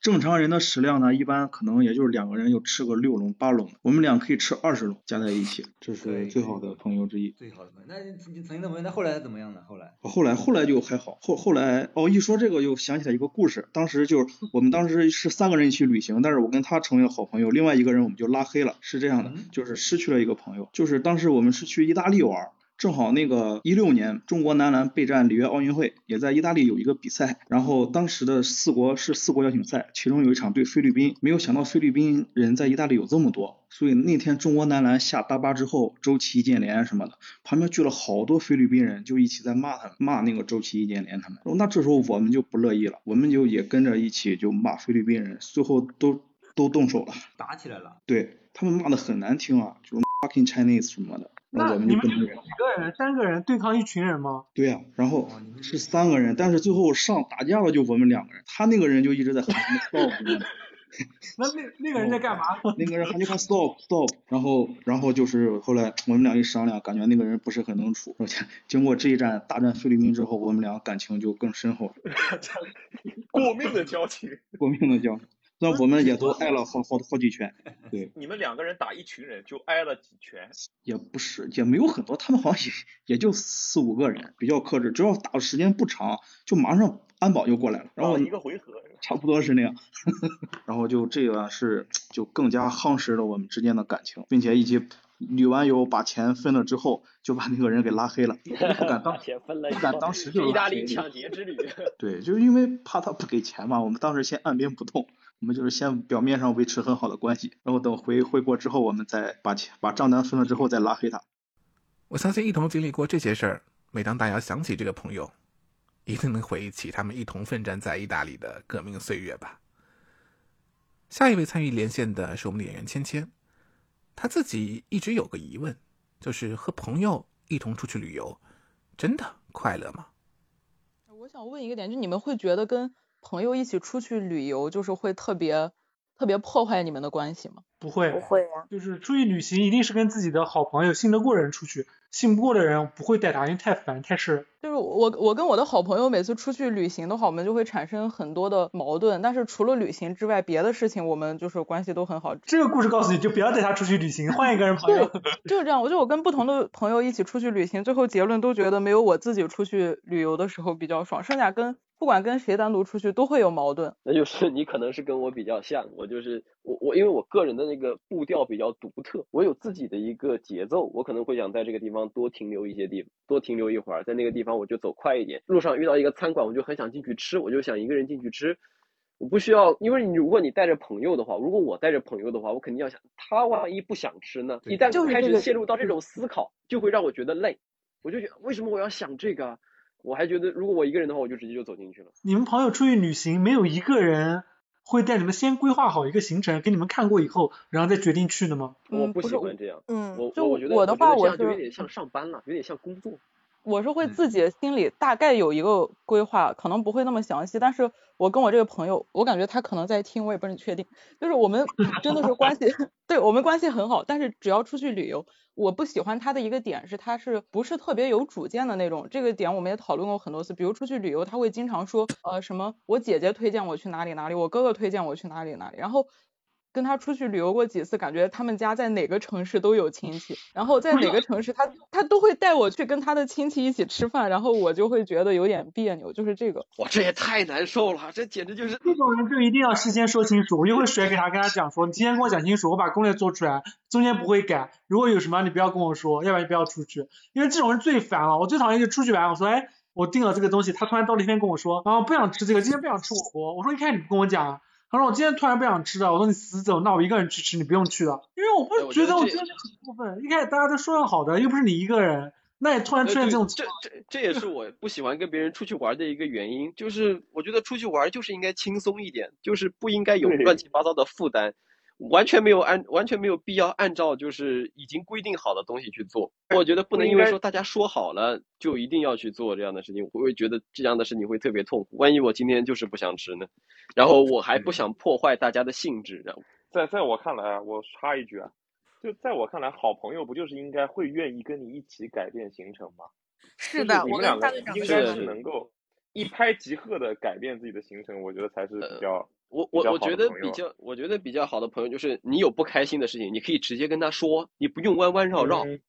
[0.00, 7.30] 正常人的食量呢，一般可能也就是两个人就吃个六笼八笼，我们俩可以吃二十笼加在一起，这是最好的朋友之一。
[7.30, 7.86] 最好的朋友。
[7.88, 9.60] 那你你曾经的朋友，那后来怎么样呢？
[9.68, 22.50] 后来后来后来就还好，后后来哦，一说这个又想起来一个故事，当时就是我们当时是三个人一起旅行，但是我跟他成为了好朋友，另外一个人我们就拉黑了，是这样的嗯，就是失去了一个朋友，就是当时我们是去意大利玩儿。
[22.78, 27.40] 正好那个一六年中国男篮备战里约奥运会，也在意大利有一个比赛。
[27.48, 31.16] 然后当时的四国是四国邀请赛，其中有一场对菲律宾。
[31.20, 41.38] 没有想到菲律宾人在意大利有这么多，所以那天中国男篮下大巴之后，周琦、易建联什么的，旁边聚了好多菲律宾人，就一起在骂他们，骂那个周琦、易建联他们。
[41.56, 46.22] 那这时候我们就不乐意了，我们就也跟着一起就骂菲律宾人，最后都
[46.54, 47.12] 都动手了。
[47.36, 52.36] 打起来了，对他们骂的很难听啊，就是 fucking Chinese 什么的，那我们你们是几就不能忍。
[52.58, 52.94] 个人？
[52.96, 54.44] 三个人对抗一群人吗？
[54.54, 55.28] 对呀、然后
[55.62, 59.54] 是三个人，但是最后上打架了就我们两个人，他那个人就一直在喊
[59.88, 60.10] stop，
[61.38, 62.44] 那那那个人在干嘛？
[62.78, 71.94] 那个人喊就喊 stop stop，然后然后就是后来我们俩一商量，感觉那个人不是很能处，而且经过这一战大战菲律宾之后，我们俩感情就更深厚了，
[73.30, 74.38] 过命的交情。
[74.58, 75.26] 过命的交情。
[75.58, 77.54] 那我们也都挨了好好好几拳，
[77.90, 80.50] 对，你们两个人打一群人就挨了几拳，
[80.82, 88.74] 也不是也没有很多，他们好像也也就四五个人，比较克制，只要打的时间不长，就马上安保就过来了，然后啊一个回合。
[89.00, 89.76] 差不多是那样，
[90.66, 101.56] 然后就这个是就更加夯实了我们之间的感情，并且一起旅完游把钱分了之后，就把那个人给拉黑了， 不敢当钱分了不敢当时就意大利抢劫之旅。
[101.96, 105.06] 对，就是因为怕他不给钱嘛，我们当时先按兵不动，
[105.40, 111.22] 我们就是先表面上维持很好的关系，然后等回回国之后，我们再把钱把账单分了之后再拉黑他。
[112.08, 115.30] 我相信一同经历过这些事儿，每当大姚想起这个朋友，
[116.04, 119.60] 一定能回忆起他们一同奋战在意大利的革命岁月吧。
[121.08, 123.30] 下一位参与连线的是我们的演员芊芊，
[124.16, 125.76] 她自己一直有个疑问，
[126.18, 128.40] 就是和朋友一同出去旅游，
[128.96, 130.08] 真的快乐吗？
[131.06, 135.72] 我想问一个点，就你们会觉得跟朋友一起出去旅游，就是会特别
[136.16, 137.62] 特别破坏你们的关系吗？
[137.80, 144.46] 不会，不会啊，就是出去旅行一定是跟自己的好朋友、信得过的人出去，信不过的人不会带他，因为太烦太事。
[144.60, 152.34] 就是我我跟我的好朋友每次出去旅行的话，我们就会产生很多的矛盾，但是除了旅行之外，别的事情我们就是关系都很好。
[152.34, 155.06] 这个故事告诉你就不要带他出去旅行，换一个人朋友。
[155.44, 163.94] 就是这样，我就我跟不同的朋友一起出去旅行，最后结论都觉得没有我自己出去旅游的时候比较爽，剩下跟不管跟谁单独出去都会有矛盾。
[164.02, 175.42] 那就是你可能是跟我比较像，我就是我我因为我个人的那个步调比较独特，我有自己的一个节奏，我可能会想在这个地方多停留一些地方，多停留一会儿，在那个地方我就走快一点。
[175.46, 178.58] 路上遇到一个餐馆，我就很想进去吃，我就想一个人进去吃。
[179.16, 184.60] 我不需要，因为你如果你带着朋友的话，如果我带着朋友的话，我肯定要想，他万一不想吃呢？
[184.66, 187.58] 一旦开始就是这个陷入到这种思考，就会让我觉得累。
[188.02, 189.58] 我就觉得为什么我要想这个啊？
[190.02, 192.12] 我还觉得如果我一个人的话，我就直接就走进去了。
[192.22, 194.44] 你们朋友出去旅行，没有一个人
[194.90, 198.74] 会带你们先规划好一个行程，给你们看过以后，然后再决定去的吗？
[198.88, 203.18] 我不喜欢这样，嗯我就我觉得我的话我这样就有点像上班了，有点像工作。
[203.68, 204.08] 我是会嗯。
[204.08, 210.86] 自己心里大概有一个规划，可能不会那么详细，但是我跟我这个朋友，我感觉他可能在听，我也不是很确定，
[211.20, 211.68] 就是我们
[212.00, 212.66] 真的是关系，
[213.06, 226.06] 对我们关系很好，但是只要出去旅游，我不喜欢他的一个点是他是不是特别有主见的那种，这个点我们也讨论过很多次，比如出去旅游，他会经常说，呃，什么我姐姐推荐我去哪里哪里，我哥哥推荐我去哪里哪里，然后。
[226.78, 236.66] 跟他出去旅游过几次，感觉他们家在哪个城市都有亲戚，然后在哪个城市他他都会带我去跟他的亲戚一起吃饭，然后我就会觉得有点别扭，就是这个。
[236.76, 244.70] 哇，这也太难受了，这简直就是这种人就一定要事先说清楚，我就会儿甩给他，跟他讲说，你今天跟我讲清楚，我把攻略做出来，中间不会改。
[244.86, 248.38] 如果有什么你不要跟我说，要不然你不要出去，因为这种人最烦了。
[248.38, 253.56] 我最讨厌就出去玩，我说，哎，我订了这个东西，他突然到那天跟我说，啊，不想吃这个，今天不想吃火锅。
[253.56, 254.60] 我说一开始你不跟我讲啊。
[254.90, 260.24] 他说我今天突然不想吃了，我说你死走，那我一个人去吃，你不用去了，因为我哎不觉得我我觉得这真的很过分。
[260.24, 271.54] 一开始大家都说好的，又不是你一个人，那也突然出现这种情况这这这也是我不喜欢跟别人出去玩的一个原因，就是我觉得出去玩就是应该轻松一点，就是不应该有乱七八糟的负担，
[271.98, 276.32] 完全没有按完全没有必要按照就是已经规定好的东西去做。
[276.54, 281.96] 我觉得不能因为说大家说好了就一定要去做这样的事情，我会觉得这样的事情会特别痛苦。
[281.96, 283.46] 万一我今天就是不想吃呢，
[283.96, 288.52] 然后我还不想破坏大家的兴致，然后在在我看来啊，我插一句啊，
[289.02, 293.06] 就在我看来，好朋友不就是应该会愿意跟你一起改变行程吗？
[293.56, 295.72] 是的，我跟们两个应该是是能够
[296.12, 299.28] 一拍即合的改变自己的行程，我觉得才是比较。
[299.48, 305.80] 我我我觉得比较，我觉得比较好的朋友就是你有不开心的事情，你可以直接跟他说，你不用弯弯绕绕，嗯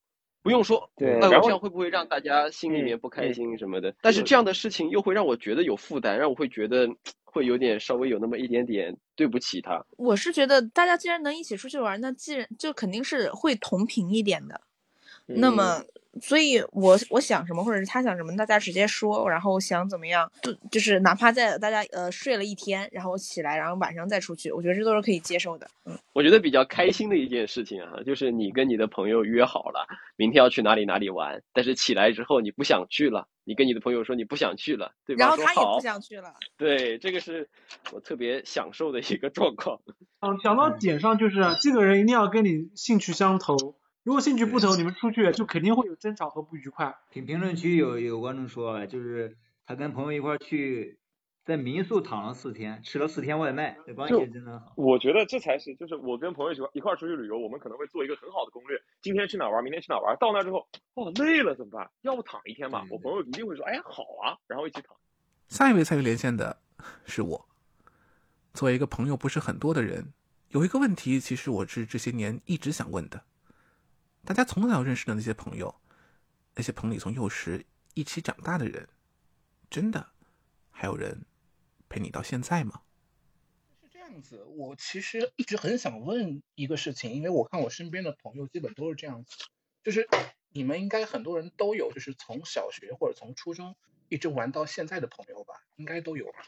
[0.42, 3.94] 不用说，对哎，我这样会不会让大家心里嗯面不开嗯心什么的？
[4.02, 6.88] 但是是这样的事情又会让我觉得有负担，让我会觉得
[7.26, 9.86] 会有点稍微有那么一点点对不起他。
[9.98, 14.60] 我是觉得大家既然能一起出去玩，那既然就肯定是会同频一点的。
[15.36, 15.84] 那嗯么，
[16.22, 25.68] 所以我我想什么，或者是他想什么，大家直接说，然后想怎么样，就就是哪怕在大家呃睡了一天，然后起来，然后晚上再出去，我觉得这都是可以接受的。
[25.86, 35.26] 嗯，我觉得比较开心的一件事情啊，就是你跟你的朋友约好了明天要去哪里哪里玩，但是起来之后你不想去了，你跟你的朋友说你不想去了，对吧？
[35.26, 36.34] 然后他也不想去了。
[36.58, 37.50] 对，这个是
[37.92, 39.80] 我特别享受的一个状况。
[40.22, 43.76] 嗯，想到点上就是这个人一定要跟你兴趣相投，
[44.10, 46.98] 如果兴趣不投，你们出去就肯定会有争吵和不愉快。
[47.12, 50.98] 评评论区有有观众说，就是他跟朋友一块去，
[51.46, 54.74] 在民宿躺了四天，吃了四天外卖，这关就系真的好。
[54.76, 58.82] 我觉得这才是，就是我跟朋友一块一块出去旅游，我们可能会做一个很好的攻略。
[59.00, 61.88] 今天去哪儿玩，明天去哪儿玩，到那之后，哦，累了怎么办？
[62.02, 62.84] 要不躺一天吧？
[62.90, 64.98] 我朋友一定会说，哎，好啊，然后一起躺。
[65.50, 66.58] 下一位参与连线的
[67.06, 67.48] 是我。
[68.56, 70.14] 作为一个朋友不是很多的人，
[70.48, 73.22] 有一个问题，其实我是这些年一直想问的：
[74.26, 75.74] 大家从小认识的那些朋友，
[76.56, 78.88] 那些朋友从幼时一起长大的人，
[79.70, 80.10] 真的
[80.70, 81.26] 还有人
[81.88, 82.82] 陪你到现在吗？
[83.82, 89.38] 是这样样子，我其实一直很想问一个事情，因为我看我身边的朋友基本都是这样子，
[89.84, 90.08] 就是
[90.52, 93.76] 你们应该很多人都有，就是从小学或者从初中
[94.10, 96.40] 一直玩到现在的朋友吧，应该都有吧？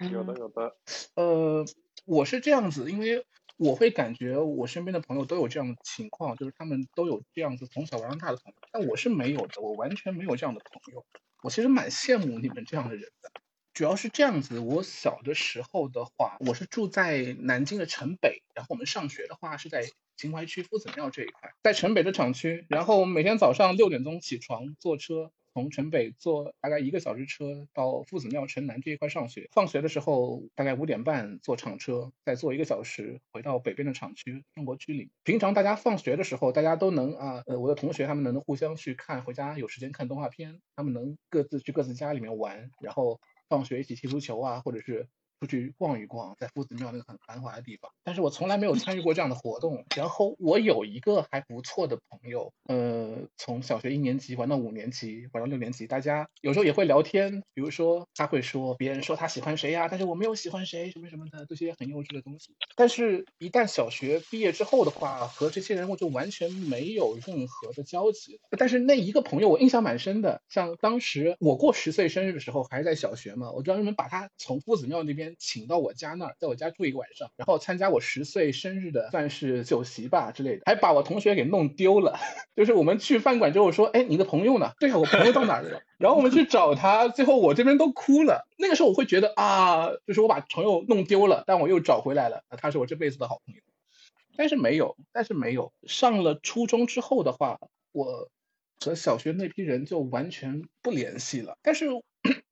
[0.00, 0.76] 有的有的，
[1.14, 1.66] 呃，
[2.04, 3.26] 我是这样子，因为
[3.58, 11.04] 我会感觉我身边的朋友都有这样的情况，就是他们都有这样子从小玩到大的朋友，但我是没有的，我完全没有这样的朋友。
[11.42, 13.30] 我其实蛮羡慕你们这样的人的。
[13.74, 19.84] 主要是这样子，我小的时候的话，我是住在南京的城北，然后我们上学的话是在
[20.16, 25.32] 秦淮区夫子庙这一块，在城北的厂区，然后我们每天早上六点钟起床坐车。
[25.58, 35.10] 从城北坐大概一个小时车到夫子庙城南这一块上学，放学的时候大概五点半坐厂车，再坐一个小时回到北边的厂区中国区里。
[35.24, 45.08] 平常大家放学的时候，大家都能啊，呃，我的同学他们能互相去看，回家有时间看动画片，他们能各自去各自家里面玩，然后放学一起踢足球啊，或者是
[45.40, 47.90] 出去逛一逛，在夫子庙那个很繁华的地方。
[48.04, 49.84] 但是我从来没有参与过这样的活动。
[49.96, 62.54] 然后我有一个还不错的朋友，呃，从小学一年级玩到五年级，玩到六年级，大家有时候也会聊天，比如说他会说别人说他喜欢谁呀、但是我没有喜欢谁，什么什么的，这些很幼稚的东西。
[62.76, 68.40] 但是，一旦小学毕业之后的话，和这些人我就完全没有任何的交集。
[68.58, 82.18] 但是那一个朋友我印象蛮深的，像当时我过十岁生日的时候，还是在小学嘛，我专门把他从夫子庙那边请到我家那儿，在我家住一个晚上，然后参加我十岁生日的算是酒席吧之类的，还把我同学给弄丢了。
[82.56, 84.72] 就是我们去饭馆之后说，哎，你的朋友呢？
[84.80, 85.82] 对啊，我朋友到哪儿了？
[85.98, 88.46] 然后我们去找他，最后我这边都哭了。
[88.56, 93.60] 那个时候我会觉得啊，就是我把朋友弄丢了，但我又找回来了，他是我这辈子的好朋友。
[94.36, 95.72] 但是没有，但是没有。
[95.82, 97.58] 上了初中之后的话，
[97.90, 98.30] 我
[98.78, 101.58] 和小学那批人就完全不联系了。
[101.60, 101.86] 但是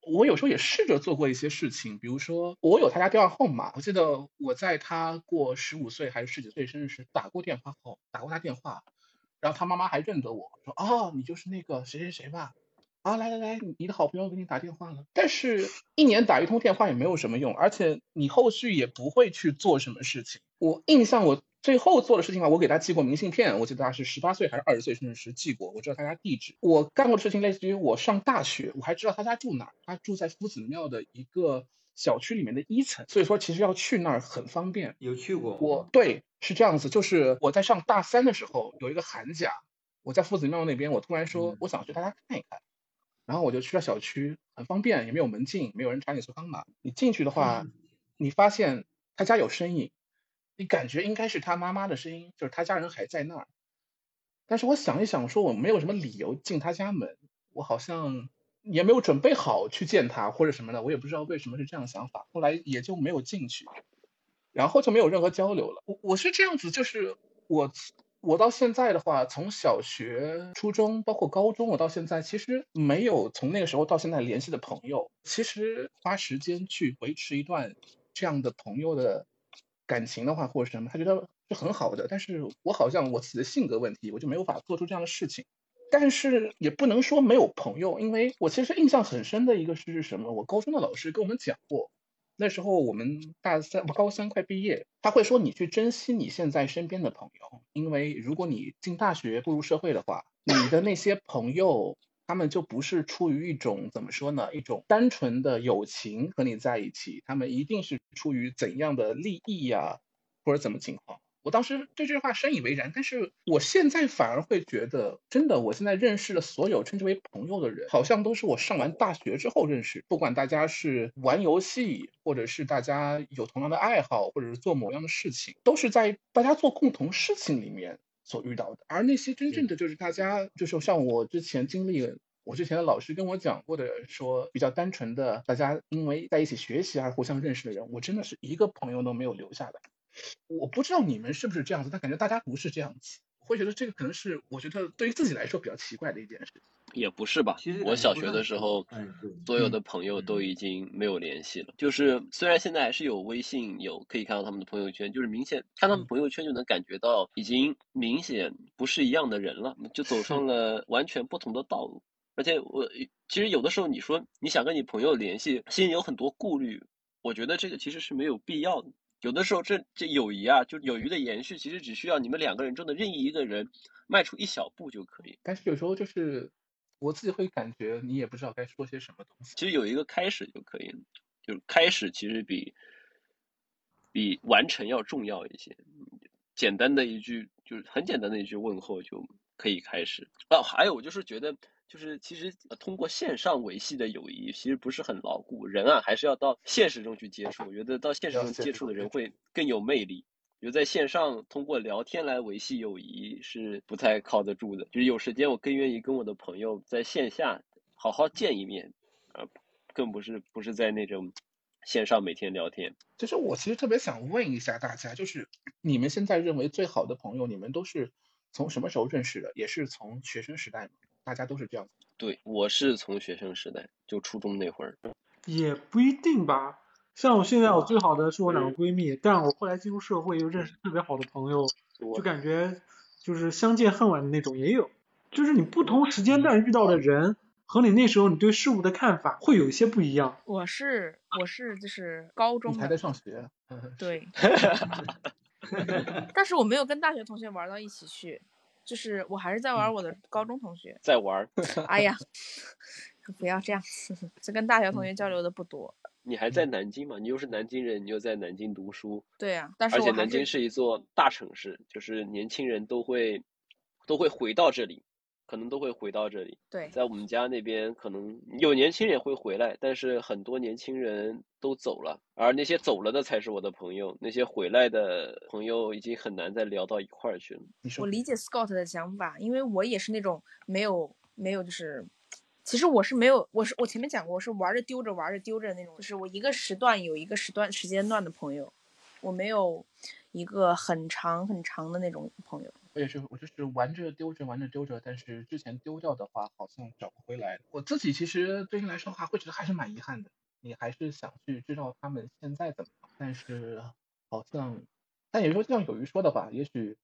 [0.06, 8.84] 我有时候也试着做过一些事情，比如说我有他家电话号码，我记得我在他过十五岁还是十几岁生日时打过电话号，打过他电话，
[9.40, 12.52] 然后他妈妈还认得我，说哦，你就是那个谁谁谁吧。
[13.02, 20.40] 啊，来来来，你你的好朋友给你打电话了，但是一年打一通电话也没有什么用，而且你后续也不会去做什么事情。
[20.58, 26.55] 我印象我最后做的事情啊，我给他寄过明信片，我记得他是十八岁还是二十岁甚至是寄过，我知道他家地址。
[26.61, 34.94] 我干过的事情类似于我上大学，我还知道他家住哪儿，他住在夫子庙的一个小区里面的一层，所以说其实要去那儿很方便。
[35.00, 35.57] 有去过？
[35.57, 39.50] 我对是这样子，就是我在上大三的时候有一个寒假，
[40.05, 42.61] 我在夫子庙那边，我突然说嗯我想去他家看一看。
[43.24, 46.62] 然后我就去了小区，很方便，也没有门禁，没有人查你随康码。
[46.81, 47.66] 你进去的话，
[48.16, 48.85] 你发现
[49.16, 49.90] 他家有身影，
[50.56, 53.46] 你感觉应该是他妈妈的声音，就是他家人还在那儿。
[54.46, 57.16] 但是我想一想，说我没有什么理由进他家门，
[57.52, 58.28] 我好像
[58.62, 63.64] 也没有准备好去见他或者什么的，我也不知道为什么是这样想法，后来也就没有进去，
[64.52, 65.82] 然后就没有任何交流了。
[65.84, 67.16] 我我是这样子，就是
[67.48, 67.72] 我
[68.20, 75.10] 我到现在的话，从小学、初中，包括高中，我到现在其实没有从那个时候到现在联系的朋友。
[75.24, 77.74] 其实花时间去维持一段
[78.14, 79.26] 这样的朋友的
[79.87, 82.07] 感情的话，或者什么，他觉得是很好的。
[82.09, 85.44] 但是我好像我自己的性格问题，我就没有法做出这样的事情。
[85.90, 90.33] 但是也不能说没有朋友，因为我其实印象很深的一个事是什么？
[90.33, 91.90] 我高中的老师跟我们讲过，
[92.35, 109.98] 那时候我们大三、高三快毕业，他会说你去珍惜你现在身边的朋友，因为如果你进大学步入社会的话，你的那些朋友，他们就不是出于一种怎么说呢，一种单纯的友情和你在一起，他们一定是出于怎样的利益呀、
[110.44, 111.20] 或者怎么情况。
[111.42, 128.80] 我当时对这句话深以为然，但是我现在反而会觉得，真的，我现在认识的所有称之为朋友的人，好像都是我上完大学之后认识，不管大家是玩游戏，或者是大家有同样的爱好，或者是做某样的事情，都是在大家做共同事情里面所遇到的。
[128.88, 132.14] 而那些真正的就是大家，就是像我之前经历。
[132.48, 139.80] 我之前的老师跟我讲过的，说比较单纯的，大家因为在一起学习而互相认识的人，我真的是一个朋友都没有留下来。
[140.46, 143.18] 我不知道你们是不是这样子，但感觉大家不是这样子。
[143.46, 146.61] 我会觉得这个可能是我觉得对于自己来说比较奇怪的一件事。
[146.92, 148.87] 也不是吧其实，我小学的时候，
[149.44, 151.74] 所有的朋友都已经没有联系了。
[151.76, 162.03] 就是虽然现在还是有微信，有可以看到他们的朋友圈，就是明显看他们朋友圈就能感觉到，已经明显不是一样的人了，就走上了完全不同的道路。
[162.34, 162.88] 而且我
[163.28, 166.82] 其实有的时候你说你想跟你朋友联系，心里有很多顾虑，
[167.22, 168.90] 我觉得这个其实是没有必要的。
[169.20, 173.70] 有的时候这这友谊啊，就友谊的延续，其实只需要你们两个人中的任意一个人
[174.06, 175.38] 迈出一小步就可以。
[175.42, 176.50] 但是有时候就是
[176.98, 179.54] 我自己会感觉你也不知道该说些什么东西。
[179.56, 180.98] 其实有一个开始就可以了，
[181.42, 182.74] 就是开始其实比
[184.12, 185.76] 比完成要重要一些。
[186.54, 190.28] 简单的一句就是很简单的一句问候就可以开始。
[190.50, 191.56] 哦，还有我就是觉得
[191.89, 197.62] 就是其实呃通过线上维系的友谊其实不是很牢固，人啊还是要到现实中去接触。
[197.64, 200.24] 我觉得到现实中接触的人会更有魅力。
[200.59, 204.87] 比如在线上通过聊天来维系友谊是不太靠得住的。
[204.87, 207.62] 就是有时间我更愿意跟我的朋友在线下
[207.95, 208.93] 好好见一面，
[209.34, 209.47] 呃，
[209.93, 211.32] 更不是不是在那种
[211.84, 212.97] 线上每天聊天。
[213.18, 215.49] 就是我其实特别想问一下大家，就是
[215.82, 218.12] 你们现在认为最好的朋友，你们都是
[218.51, 219.53] 从什么时候认识的？
[219.55, 220.91] 也是从学生时代吗？
[221.27, 221.91] 大家都是这样子。
[222.16, 224.97] 对，我是从学生时代就初中那会儿，
[225.45, 226.79] 也不一定吧。
[227.16, 231.66] 像我现在我最好的是我两个闺蜜，但我后来进入社会又认识特别好的朋友，
[231.99, 232.81] 就感觉
[233.20, 234.89] 就是相见恨晚的那种也有。
[235.33, 240.37] 就是你不同时间段遇到的人和你那时候你对事物的看法会有一些不一样。
[240.45, 244.29] 我是我是就是高中你还在上学，嗯对，
[246.33, 248.41] 但是我没有跟大学同学玩到一起去，
[248.87, 250.99] 就是我还是在玩我的高中同学。
[251.03, 251.49] 在玩儿。
[251.89, 252.16] 哎呀，
[253.39, 253.82] 不要这样，
[254.41, 255.95] 这跟大学同学交流的不多。
[256.22, 257.18] 你还在南京嘛？
[257.18, 263.43] 你又是南京人，你又在南京读书，对呀、但是而且南京是一座大城市，就是年轻人都会
[264.07, 265.05] 都会回到这里，
[265.47, 266.59] 可能都会回到这里。
[266.68, 277.61] 对在我们家那边，可能有年轻人也会回来，但是很多年轻人都走了，而那些走了的才是我的朋友，那些回来的朋友已经很难再聊到一块儿去了。
[277.82, 282.05] 你说我理解 Scott 的想法，因为我也是那种没有没有就是，
[282.64, 288.72] 其实我是没有，我是我前面讲过，我是玩着丢着玩着丢着那种，就是我一个时段有一个时段时间段的朋友，
[289.20, 289.84] 我没有
[290.32, 292.70] 一个很长很长的那种朋友。
[292.97, 297.61] 我也是，我就是玩着丢着，玩着丢着，但是之前丢掉的话，好像找不回来。
[297.68, 300.30] 我自己其实对你来说的话，会觉得还是蛮遗憾的。
[300.62, 303.82] 你还是想去知道他们现在怎么样，但是
[304.30, 304.82] 好像，
[305.30, 306.97] 但也说就像有鱼说的吧，也许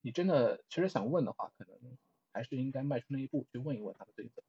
[0.00, 1.98] 你真的其实想问的话，可能
[2.32, 4.44] 还是应该迈出那一步去问一问他们最近怎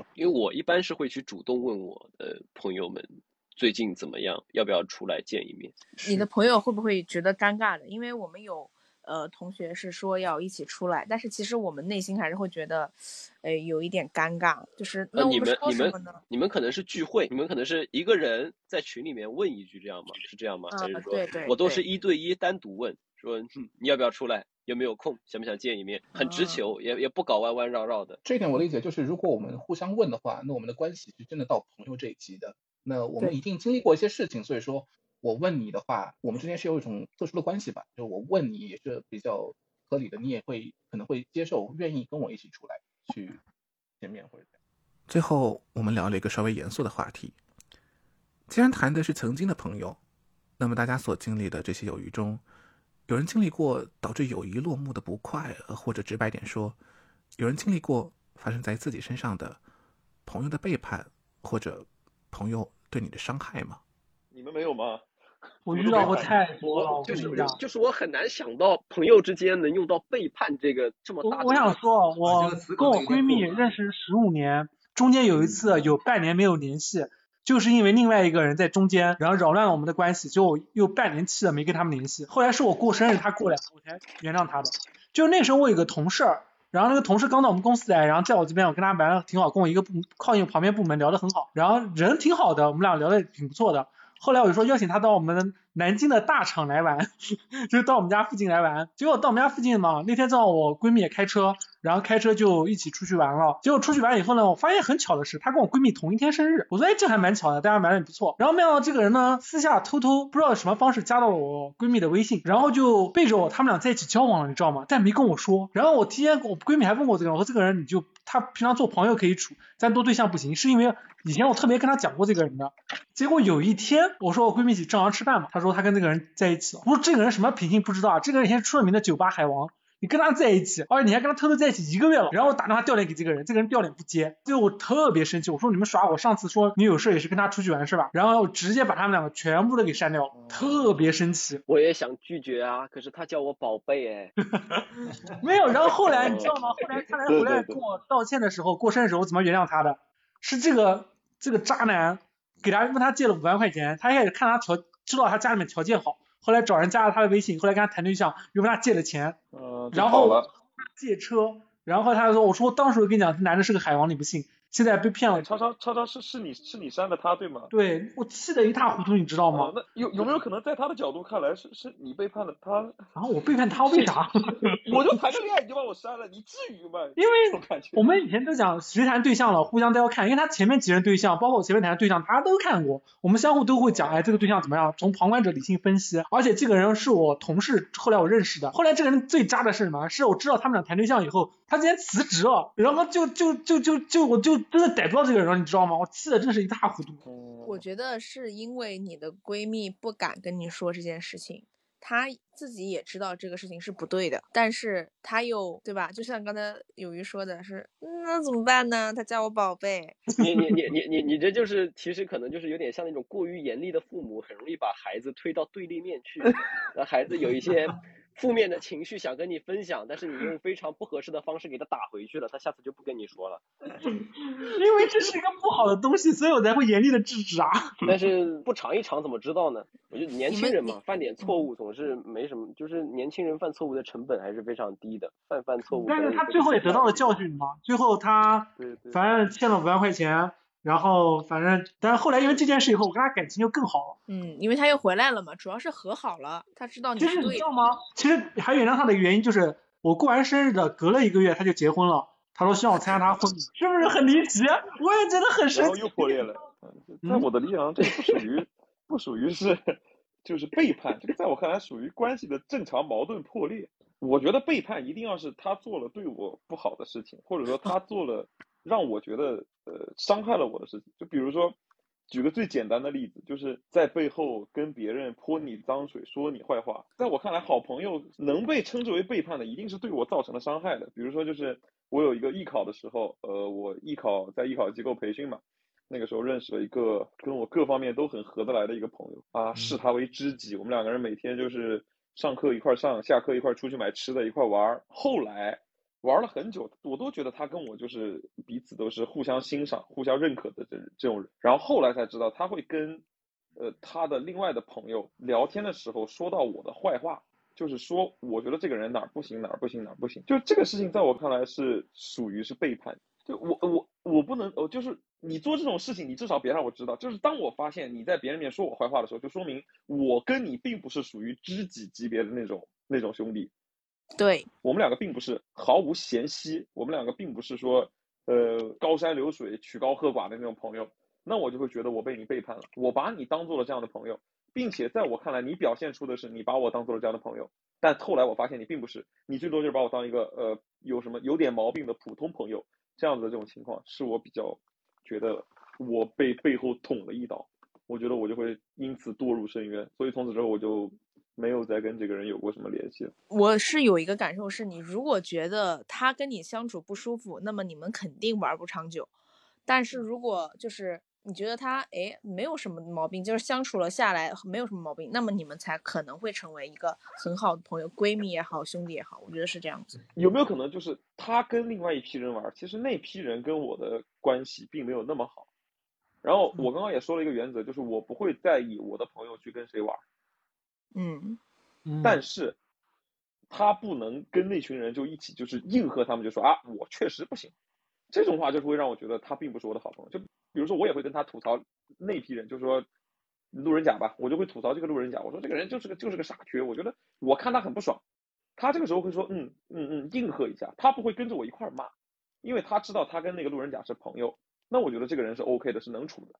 [0.00, 0.06] 么。
[0.14, 3.08] 因为我一般是会去主动问我的朋友们
[3.54, 5.72] 最近怎么样，要不要出来见一面。
[6.08, 7.86] 你的朋友会不会觉得尴尬的？
[7.86, 8.68] 因为我们有
[9.06, 12.92] 呃同学是说要一起出来，但是其实我们内心还是会觉得，
[13.40, 16.12] 呃，有一点尴尬，就是那，你们们你们说什么呢？
[16.28, 20.10] 你们可能是聚会，你们可能是一个人在群里面问一句这样吗？
[20.28, 20.68] 是这样吗？
[20.72, 23.48] 还是啊说对对我都是一对一单独问，说、嗯、
[23.80, 28.18] 你要不要出来，有没有空，想不想见一面，很直啊球，也也不搞弯弯绕绕的。
[28.24, 32.56] 这一点我理解，就是如果我们互相问的话，那我们的关系是真的到朋友这一级的。
[32.82, 34.86] 那我们一定经历过一些事情，所以说
[35.20, 37.84] 我问你的话，我们之间是有一种特殊的关系吧？
[37.96, 39.54] 就我问你也是比较
[39.88, 42.76] 合理的，你也会可能会接受，愿意跟我一起出来
[43.12, 43.40] 去
[44.00, 44.62] 见面或者这样。
[45.08, 47.32] 最后，我们聊了一个稍微严肃的话题。
[48.48, 49.96] 既然谈的是曾经的朋友，
[50.58, 52.38] 那么大家所经历的这些友谊中，
[53.06, 56.76] 有人经历过导致友谊落幕的不快，或者直白点说，
[57.36, 59.60] 有人经历过发生在自己身上的
[60.24, 61.10] 朋友的背叛，
[61.42, 61.84] 或者
[62.30, 63.80] 朋友对你的伤害吗？
[64.36, 65.00] 你们没有吗？
[65.64, 67.58] 我遇到过太多了，我就是我跟你讲。
[67.58, 71.44] 就是我很难想到朋友之间能用到背叛这个这么大的。
[71.44, 77.06] 我我想说，我这个词跟我闺蜜认识十五年，中间有一次有半年没有联系，
[77.44, 82.26] 就是因为另外一个人在中间，然后扰乱了我们的关系，就又半年期了没跟他们联系。
[82.26, 84.68] 后来是我过生日，他过来，我才原谅他的。
[85.14, 86.24] 就那时候我有个同事，
[86.70, 93.88] 然后那个同事刚到我们公司来，然后在我这边我跟他玩的挺好，跟我一个部靠近旁边部门聊得很好，然后人挺好的，我们俩聊得挺不错的。
[94.18, 96.98] 后来我就说邀请她到我们南京的大厂来玩，
[97.70, 98.88] 就到我们家附近来玩。
[98.96, 101.54] 结果到我们家附近嘛，那天正好我闺蜜也开车，
[101.86, 103.60] 然后开车就一起出去玩了。
[103.62, 106.66] 结果出去玩以后呢，我发现很巧的是，她跟我闺蜜同一天生日。
[106.68, 108.34] 我说哎，这还蛮巧的，大家玩的也不错。
[108.38, 114.84] 然后没想到这个人呢，私下偷偷不知道什么方式加到了我闺蜜的微信，然后就背着我他们俩在一起交往了，你知道吗？
[114.88, 115.70] 但没跟我说。
[115.72, 122.72] 然后我提前我闺蜜还问过这个人，我说这个人你就他平常做朋友可以处，但做对象不行，是因为以前我特别跟她讲过这个人的。
[123.14, 126.82] 结果有一天，我说我闺蜜一起正常吃饭嘛，她说她跟这个人在一起了。
[126.86, 129.70] 我说这个人什么品性不知道啊，这个人以前出了名的酒吧海王，
[130.06, 132.28] 你跟他在一起，而且你还跟他偷偷在一起一个月了。
[132.30, 138.10] 然后我打电话掉脸给这个人，这个人掉脸不接，最后我特别生气，我说你们耍我，上次说你有事也是跟他出去玩是吧？
[138.12, 141.60] 然后我直接把他们两个全部都给删掉，特别生气。
[141.66, 144.32] 我也想拒绝啊，可是他叫我宝贝哎。
[145.42, 146.68] 没有，然后后来你知道吗？
[146.80, 149.98] 后来他来回来跟我道歉的时候，过生日的时候，我怎么原谅他的？
[150.40, 151.06] 是这个
[151.40, 152.20] 这个渣男
[152.62, 160.48] 给他问他借了五万块钱，他一开始看他条知道他家里面条件好，后来找人加了他的微信，后来跟他谈对象，又跟他借了钱，呃，然后，
[160.94, 164.44] 借车，然后他说我说当时我跟你讲，这男的是个海王，你不信？
[164.70, 165.42] 现在被骗了。
[165.42, 167.62] 超超超超是是你是你删的他对吗？
[167.70, 169.72] 对我气得一塌糊涂，你知道吗哦，？
[169.74, 172.82] 那有有没有可能在他的角度看来是是你背叛了他？
[173.14, 174.30] 然后我背叛他，为啥？
[174.92, 177.00] 我就谈个恋爱你就把我删了，你至于吗？
[177.16, 177.30] 因为。
[177.92, 184.92] 我们以前都讲谁谈对象了，互相都要看，因为他前面几任对象，包括我前面谈的对象，他都看过，我们相互都会讲，哎，这个对象怎么样？
[184.98, 188.70] 从旁观者理性分析，而且这个人是我同事，后来我认识的。
[188.72, 190.08] 后来这个人最渣的是什么？
[190.08, 195.98] 是我知道他们俩谈对象以后，他竟然辞职了，然后就就就就就我就真的逮不到这个人了，你知道吗？
[195.98, 197.64] 我气的真是一塌糊涂。
[197.66, 201.64] 我觉得是因为你的闺蜜不敢跟你说这件事情，
[202.00, 206.10] 她自己也知道这个事情是不对的，但是她又对吧？
[206.12, 209.12] 就像刚才有鱼说的是，嗯那怎么办呢？
[209.14, 216.40] 她叫我宝贝，你你你你你你这就是其实可能就是有点像那种过于严厉的父母，很容易把孩子推到对立面去，
[216.94, 217.86] 让孩子有一些
[218.36, 223.60] 负面的情绪想跟你分享，但是你用非常不合适的方式给他打回去了，他下次就不跟你说了。
[223.80, 227.70] 因为这是一个不好的东西，所以我才会严厉的制止啊。
[228.06, 229.84] 但是不尝一尝怎么知道呢？
[230.10, 236.06] 我觉得年轻人嘛，犯点错误总是没什么，就是年轻人犯错误的成本还是非常低的，犯犯错误。
[236.08, 238.72] 但是他最后也得到了教训嘛，最后他
[239.12, 240.52] 反正欠了五万块钱，
[240.86, 244.18] 然后反正，但是后来因为这件事以后，我跟他感情就更好了。
[244.28, 247.42] 嗯，因为他又回来了嘛，主要是和好了，他知道你其实是。
[247.42, 247.82] 你知道吗？
[248.14, 254.60] 其实还原谅他的原因就是我过完生日的隔了一个月他就结婚了，他说希望我参加他婚礼，是不是很离奇？
[254.64, 256.00] 我也觉得很然后神奇。
[256.02, 256.54] 又破裂了。
[257.22, 258.66] 嗯在我的理解上，这不属于
[259.08, 259.76] 不属于是
[260.44, 263.90] 就是背叛，这个在我看来属于关系的正常矛盾破裂。
[264.20, 268.48] 我觉得背叛一定要是他做了对我不好的事情，或者说他做了
[268.86, 271.12] 让我觉得呃伤害了我的事情。
[271.18, 271.74] 就比如说，
[272.28, 277.04] 举个最简单的例子，就是在背后跟别人泼你脏水，说你坏话。
[277.16, 281.10] 在我看来，好朋友能被称之为背叛的，一定是对我造成了伤害的。
[281.14, 285.60] 比如说，就是我有一个艺考的时候，呃，我艺考在艺考机构培训嘛，
[286.08, 290.76] 那个时候认识了一个跟我各方面都很合得来的一个朋友啊，视他为知己。
[290.76, 295.04] 我们两个人每天就是上课一块儿上，下课一块儿出去买吃的，一块儿玩儿。
[295.08, 295.78] 后来
[296.26, 301.50] 玩了很久，我都觉得他跟我就是彼此都是互相欣赏、互相认可的这这种人。
[301.60, 303.22] 然后后来才知道，他会跟
[303.76, 307.42] 呃他的另外的朋友聊天的时候说到我的坏话，
[307.74, 310.42] 就是说我觉得这个人哪儿不行，哪儿不行，哪儿不行。
[310.46, 313.18] 就这个事情在我看来是属于是背叛。
[313.44, 317.14] 就我我我不能，我就是你做这种事情，你至少别让我知道。
[317.14, 323.70] 就是当我发现你在别人面说我坏话的时候，就说明我跟你并不是属于知己级别的那种那种兄弟。
[324.36, 328.10] 对，我们两个并不是毫无嫌隙，我们两个并不是说
[328.46, 331.10] 呃高山流水曲高和寡的那种朋友。
[331.48, 334.40] 那我就会觉得我被你背叛了，我把你当做了这样的朋友，
[334.72, 337.70] 并且在我看来，你表现出的是你把我当做了这样的朋友，
[338.00, 342.84] 但后来我发现你并不是，你最多就是把我当一个呃有什么有点毛病的普通朋友，
[343.16, 344.76] 这样子的这种情况，是我比较
[345.24, 345.64] 觉得
[346.00, 347.64] 我被背后捅了一刀，
[348.08, 351.08] 我觉得我就会因此堕入深渊，所以从此之后我就
[351.56, 353.28] 没有再跟这个人有过什么联系。
[353.48, 359.28] 我是有一个感受是，你如果觉得他跟你相处不舒服，那么你们肯定玩不长久。
[359.84, 370.20] 但是如果就是你觉得他诶没有什么毛病，就是相处了下来没有什么毛病，那么你们才可能会成为一个很好的朋友，闺蜜也好，兄弟也好，我觉得是这样子。
[370.34, 375.68] 有没有可能就是他跟另外一批人玩，其实那批人跟我的关系并没有那么好。
[376.42, 380.16] 然后我刚刚也说了一个原则，就是我不会在意我的朋友去跟谁玩，
[381.14, 381.58] 嗯，
[382.04, 382.76] 嗯但是
[383.68, 387.72] 他不能跟那群人就一起就是应和他们，就说啊我确实不行，
[388.30, 390.30] 这种话就是会让我觉得他并不是我的好朋友。
[390.30, 390.38] 就
[390.72, 391.82] 比如说我也会跟他吐槽
[392.18, 393.04] 那批人，就说
[393.70, 398.22] 路人甲吧，我就会吐槽这个路人甲，我说这个人就是个就是个傻缺，我觉得我看他很不爽。
[398.76, 402.08] 他这个时候会说嗯嗯嗯应和一下，他不会跟着我一块儿骂，
[402.60, 406.54] 因为他知道他跟那个路人甲是朋友，那我觉得这个人是 OK 的，是能处的。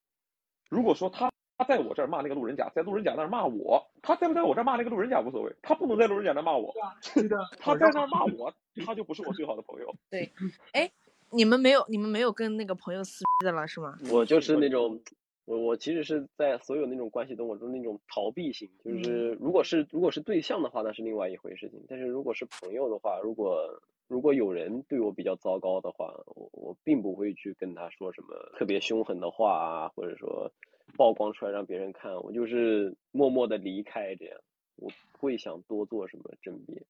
[0.70, 8.53] 如果说他他在我这儿骂那个路人甲，在路人甲那儿骂我，他在不在我这儿骂那个路人甲无所谓，他不能在路人甲那儿骂我，这个 他在那儿骂我，
[8.85, 9.95] 他就不是我最好的朋友。
[10.11, 10.31] 对。
[10.73, 10.91] 哎，
[11.31, 13.99] 你们没有你们没有跟那个朋友撕逼的了是吗？
[14.11, 15.01] 我就是那种，
[15.47, 21.83] 我我其实是在所有那种关系中，我都那种逃避型，就是如果是如果是对象的话，那是另外一回事情。
[21.89, 30.53] 但是如果是朋友的话，如果如果有人对我比较糟糕的话，我我并不会去跟他说什么特别凶狠的话啊，或者说
[30.95, 34.39] 曝光出来让别人看，我就是默默的离开这样，
[34.76, 36.82] 我不会想多做什么争辩。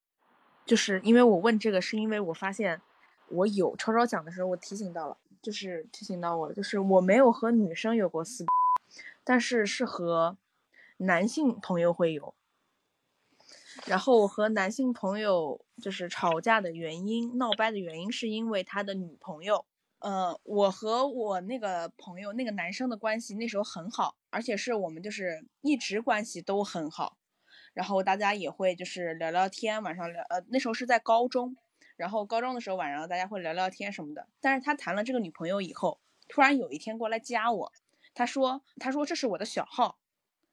[0.65, 2.81] 就是因为我问这个，是因为我发现
[3.29, 8.49] 我有超超讲的时候，我提醒到了，就是提醒到我了，就是我没有和女生有过撕逼，
[9.23, 10.37] 但是是和
[10.97, 12.33] 男性朋友会有。
[13.85, 19.65] 然后我和男性朋友就是吵架的原因、闹掰的原因，是因为他的女朋友
[19.99, 27.17] 呃，我和我那个朋友那个男生的关系那时候很好，而且是我们就是一直关系都很好，
[27.73, 31.57] 然后大家也会就是聊聊天，晚上聊，呃，那时候是在高中，
[31.95, 34.27] 然后高中的时候晚上大家会聊聊天什么的。
[34.39, 37.73] 但是他谈了这个女朋友以后，突然有一天过来加我，
[38.13, 39.97] 他说他说这是我的小号，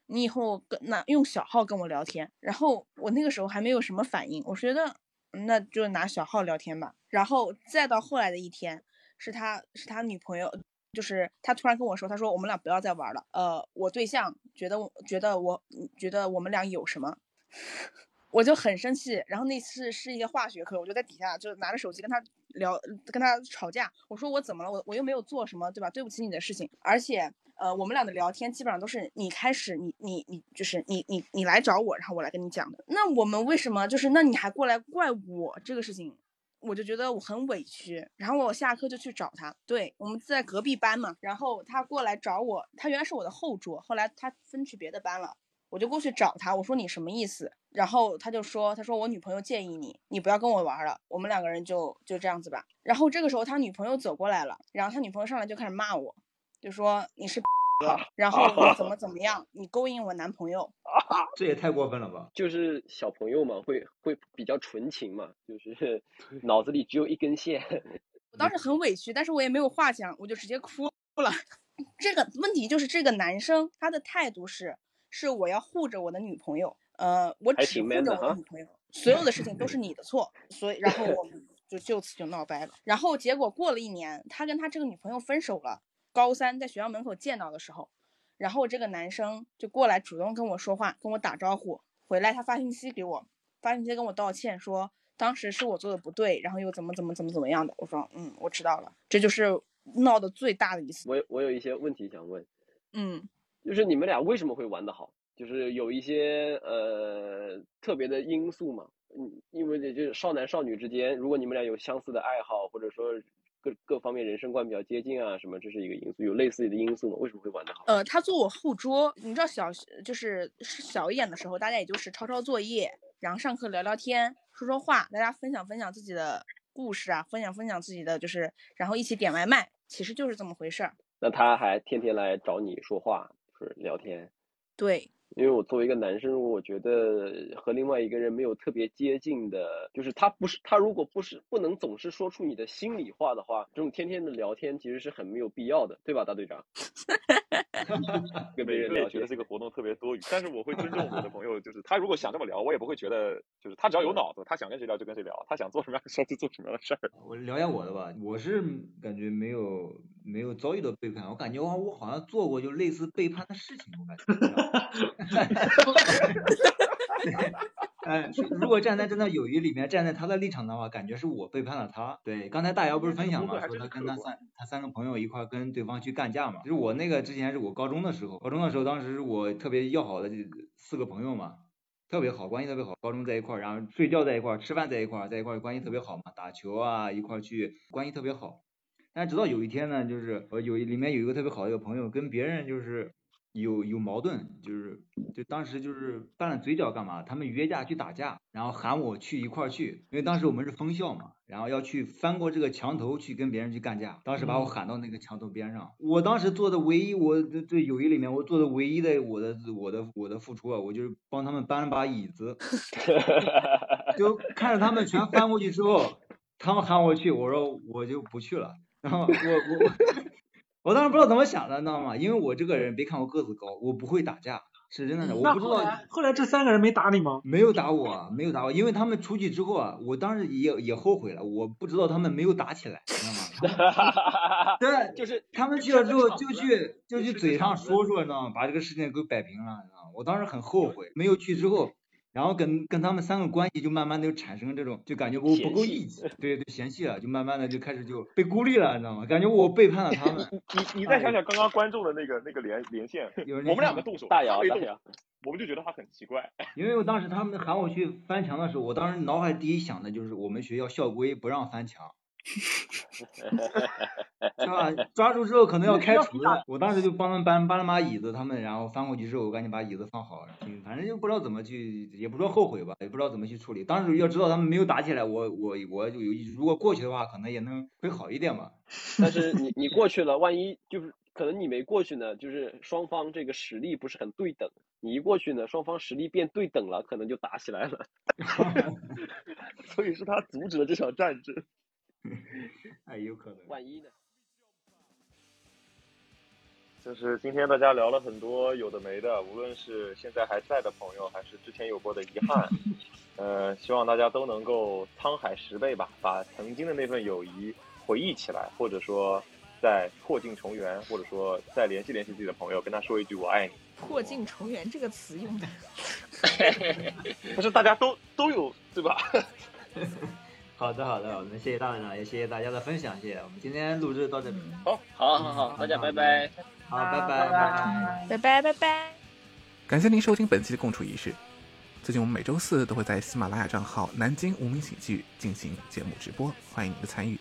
[0.07, 2.33] 你以后跟那用小号跟我聊天。
[2.41, 4.97] 然后我那个时候还没有什么反应，我觉得
[5.33, 6.95] 那就拿小号聊天吧。
[7.09, 8.83] 然后再到后来的一天。
[9.25, 10.51] 是他是他女朋友，
[10.93, 13.25] 就是他突然跟我说，他说我们俩不要再玩了。
[13.33, 15.63] 呃，我对象觉得我觉得我
[15.97, 17.17] 觉得我们俩有什么，
[18.31, 19.23] 我就很生气。
[19.27, 23.91] 然后那次是一个化学课，我就在底下就拿着手机跟他聊，跟他吵架。
[24.09, 24.71] 我说我怎么了？
[24.71, 25.89] 我我又没有做什么，对吧？
[25.89, 26.69] 对不起你的事情。
[26.81, 32.85] 而且呃，我们俩的聊天基本上都是你开始，你你你就是你你你来找我，然后我来跟你讲的。
[32.89, 36.15] 那我们为什么就是那你还过来怪我这个事情？
[36.67, 39.55] 我就觉得我很委屈，然后我下课就去找他。
[39.67, 45.37] 对，我们在隔壁班嘛，然后他过来找我，他原来是我的后桌，后来他分去别的班了，
[45.69, 47.53] 我就过去找他，我说你什么意思？
[47.71, 52.65] 然后他就说，他说我女朋友建议你，你不要跟我玩了，我们两个人就就这样子吧。
[52.83, 56.15] 然后这个时候他女朋友走过来了，然后他女朋友上来就开始骂我，
[56.61, 57.43] 就说你是。
[58.15, 59.47] 然后我怎么怎么样？
[59.53, 60.73] 你勾引我男朋友，
[61.37, 62.31] 这也太过分了吧！
[62.35, 66.03] 就是小朋友嘛，会会比较纯情嘛，就是
[66.43, 67.63] 脑子里只有一根线。
[68.33, 70.85] 我当时很委屈，但是我也没有话讲，我就直接哭
[71.17, 71.31] 了。
[71.99, 74.77] 这个问题就是这个男生他的态度是，
[75.11, 82.73] 是我要护着我的女朋友，呃，我只护着我的女朋友，所有的事情都是你的错，所以然后我们就就此就闹掰了。
[82.85, 85.83] 然后结果过了一年，他跟他这个女朋友分手了。
[86.15, 87.91] 高三在学校门口见到的时候，
[88.39, 91.81] 然后这个男生就过来主动跟我说话，跟我打招呼。
[92.07, 93.27] 回来他发信息给我，
[93.61, 97.75] 发信息跟我道歉，说当时是我做的不对，然后又怎么怎么怎么怎么样的。
[97.79, 98.95] 我说嗯，我知道了。
[99.09, 99.61] 这就是
[99.97, 101.11] 闹的最大的一次。
[101.11, 102.47] 我我有一些问题想问，
[102.93, 103.29] 嗯，
[103.65, 105.13] 就是你们俩为什么会玩得好？
[105.35, 108.87] 就是有一些呃特别的因素嘛？
[109.19, 113.21] 嗯，因为就是少男少女之间，如果你们俩有相似的爱好，或者说。
[113.65, 117.17] 各各方面人生观比较接近啊，什么这是一个因素，有类似的因素吗？
[117.19, 117.85] 为什么会玩得好？
[117.87, 119.73] 呃，他坐我后桌，你知道小
[120.05, 122.91] 就是小一点的时候，大家也就是抄抄作业，
[123.21, 126.45] 然后上课聊聊天，说说话，大家分享分享自己的
[126.75, 130.95] 故事啊，分享分享自己的就是，然后一起点外卖，其实就是这么回事儿。
[131.21, 134.31] 那他还天天来找你说话，就是聊天。
[134.77, 135.11] 对。
[135.37, 146.65] 因为我作为一个男生，我觉得和另外一个人没有特别接近的，就是他不是他如果不是不能总是说出你的心里话的话，这种天天的聊天其实是很没有必要的，对吧，大队长？
[148.57, 157.11] 跟别人聊，觉得这个活动特别多余，但是我会尊重我的朋友，就是他如果想这么聊，我也不会觉得，就是他只要有脑子，他想跟谁聊就跟谁聊，他想做什么样的事就做什么样的事儿。
[157.27, 158.63] 我聊一下我的吧，我是
[159.03, 164.25] 感觉没有没有遭遇到背叛，我感觉我我好像做过就类似背叛的事情，我感觉。
[165.25, 167.61] 哈哈哈
[168.05, 172.19] 哎，如果站在这段友谊里面，站在他的立场的话，感觉是我背叛了他。
[172.23, 176.61] 对，刚才大姚不是分享嘛，说他跟他三他三个朋友一块跟对方去干架嘛。
[176.61, 180.31] 就是我那个之前是我高中的时候，高中的时候当时我特别要好的
[180.77, 181.55] 四个朋友嘛，
[182.11, 182.95] 特别好，关系特别好。
[183.01, 188.61] 高中在一块，然后睡觉在一块，吃饭在一块，在一块关系特别好嘛，打球啊一块去，关系特别好。
[189.15, 193.15] 但是直到有一天呢，就是我有里面有一个特别好的一个朋友，跟别人就是。
[193.55, 195.01] 有有矛盾，就是
[195.33, 197.23] 就当时就是拌了嘴角干嘛？
[197.23, 204.19] 他们约架去打架，然后喊我去一块儿去，因为当时我们是封校嘛，然后要去翻过这个墙头去跟别人去干架。
[204.25, 212.57] 当时把我喊到那个墙头边上，我当时做的唯一，我这这友谊里面我做的唯一的我的我的我的付出啊，我就是帮他们搬了把椅子，
[214.19, 216.19] 就看着他们全翻过去之后，
[216.59, 220.24] 他们喊我去，我说我就不去了，然后我我。
[220.85, 222.15] 我当时不知道怎么想的，你知道吗？
[222.15, 224.61] 因为我这个人，别看我个子高，我不会打架，
[224.91, 225.35] 是真的的。
[225.35, 225.83] 我不知道。
[226.11, 227.41] 后来这三个人没打你吗？
[227.43, 233.33] 没有打我，没有打我，因为他们出去之后啊，我当时也也后悔了，我不知道他们没有打起来，知道
[233.73, 234.77] 吗？
[234.79, 238.53] 对，就是他们去了之后就去就去嘴上说说，你知道吗？
[238.55, 240.11] 把这个事情给摆平了，你知道吗？
[240.15, 241.93] 我当时很后悔，没有去之后。
[242.35, 249.25] 然后跟跟他们三个关系就慢慢的产生这种，就感觉我不够义气，对对，嫌弃了，就慢慢的就开始就被孤立了，你知道吗？
[249.25, 250.45] 感觉我背叛了他们。
[250.75, 255.01] 你你再想想刚刚观众的那个那个连连线，我们两个动手，大姚大姚，
[255.45, 256.51] 我们就觉得他很奇怪。
[256.75, 262.11] 因为我当时他们喊我去翻墙的时候，我当时脑海第一想的就是我们学校校规不让翻墙，
[264.59, 264.93] 是吧？
[265.15, 266.63] 抓住之后可能要开除的。
[266.67, 273.83] 我当时就帮他们搬搬了把椅子，他们然后翻过去之后，我赶紧把椅子放好，嗯反正就不知道怎么去，也不说后悔吧，也不知道怎么去处理。
[273.83, 278.73] 当时要知道他们没有打起来，我我我就有如果过去的话，可能也能会好一点吧。
[279.19, 284.71] 但是你你过去了，万一就是可能你没过去呢，就是双方这个实力不是很对等。
[285.01, 288.07] 你一过去呢，双方实力变对等了，可能就打起来了。
[289.85, 291.55] 所以是他阻止了这场战争。
[293.07, 293.59] 哎，有可能。
[293.69, 294.09] 万一呢？
[297.05, 302.67] 就是今天大家聊了很多有的没的，无论是现在还在的朋友，还是之前有过的遗憾，
[303.37, 307.75] 呃，希望大家都能够沧海十倍吧，把曾经的那份友谊
[308.07, 309.43] 回忆起来，或者说
[309.83, 313.75] 再破镜重圆，或者说再联系联系自己的朋友，跟他说一句我爱你。
[314.01, 315.67] 破镜重圆这个词用的，
[317.55, 319.19] 不是大家都都有对吧？
[320.77, 323.39] 好的，好的，我们谢谢大队长，也谢谢大家的分享，谢谢。
[323.39, 326.51] 我们今天录制到这里，好，好，好，好，大家拜拜。
[326.89, 328.27] 好，拜拜，拜拜。
[328.29, 329.13] 拜拜拜拜。
[329.87, 331.33] 感谢您收听本期的共处仪式。
[332.03, 337.39] 最近我们每周四都会在喜马拉雅账号“南京无名喜剧”进行节目直播，欢迎您的参与。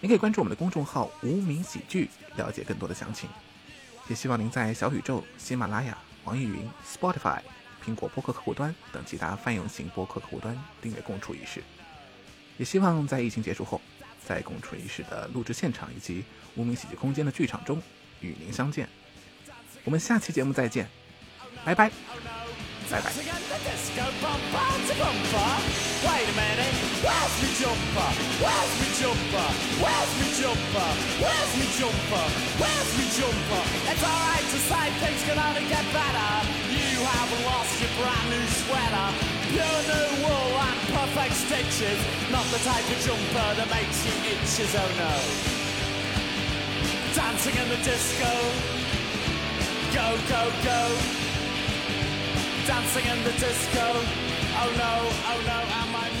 [0.00, 3.28] 您可以关注我们的公众号“无名喜剧”，了解更多的详情。
[4.08, 7.40] 也希望您在小宇宙、喜马拉雅、网易云、Spotify、
[7.84, 11.62] 苹果播客客户端等其他泛用型播客客户端订阅“共处一室”。
[12.58, 13.80] 也希望在疫情结束后，
[14.26, 16.22] 在“共处一室”的录制现场以及
[16.54, 17.80] 无名喜剧空间的剧场中
[18.20, 18.86] 与您相见。
[19.84, 20.86] 我们下期节目再见，
[21.64, 21.90] 拜拜，
[22.90, 23.12] 拜拜。
[36.98, 39.08] You have lost your brand new sweater.
[39.54, 41.98] Pure new wool and perfect stitches.
[42.34, 45.14] Not the type of jumper that makes you itches, oh no.
[47.14, 48.32] Dancing in the disco.
[49.94, 50.82] Go, go, go.
[52.66, 53.86] Dancing in the disco.
[54.58, 54.94] Oh no,
[55.30, 56.17] oh no, am I?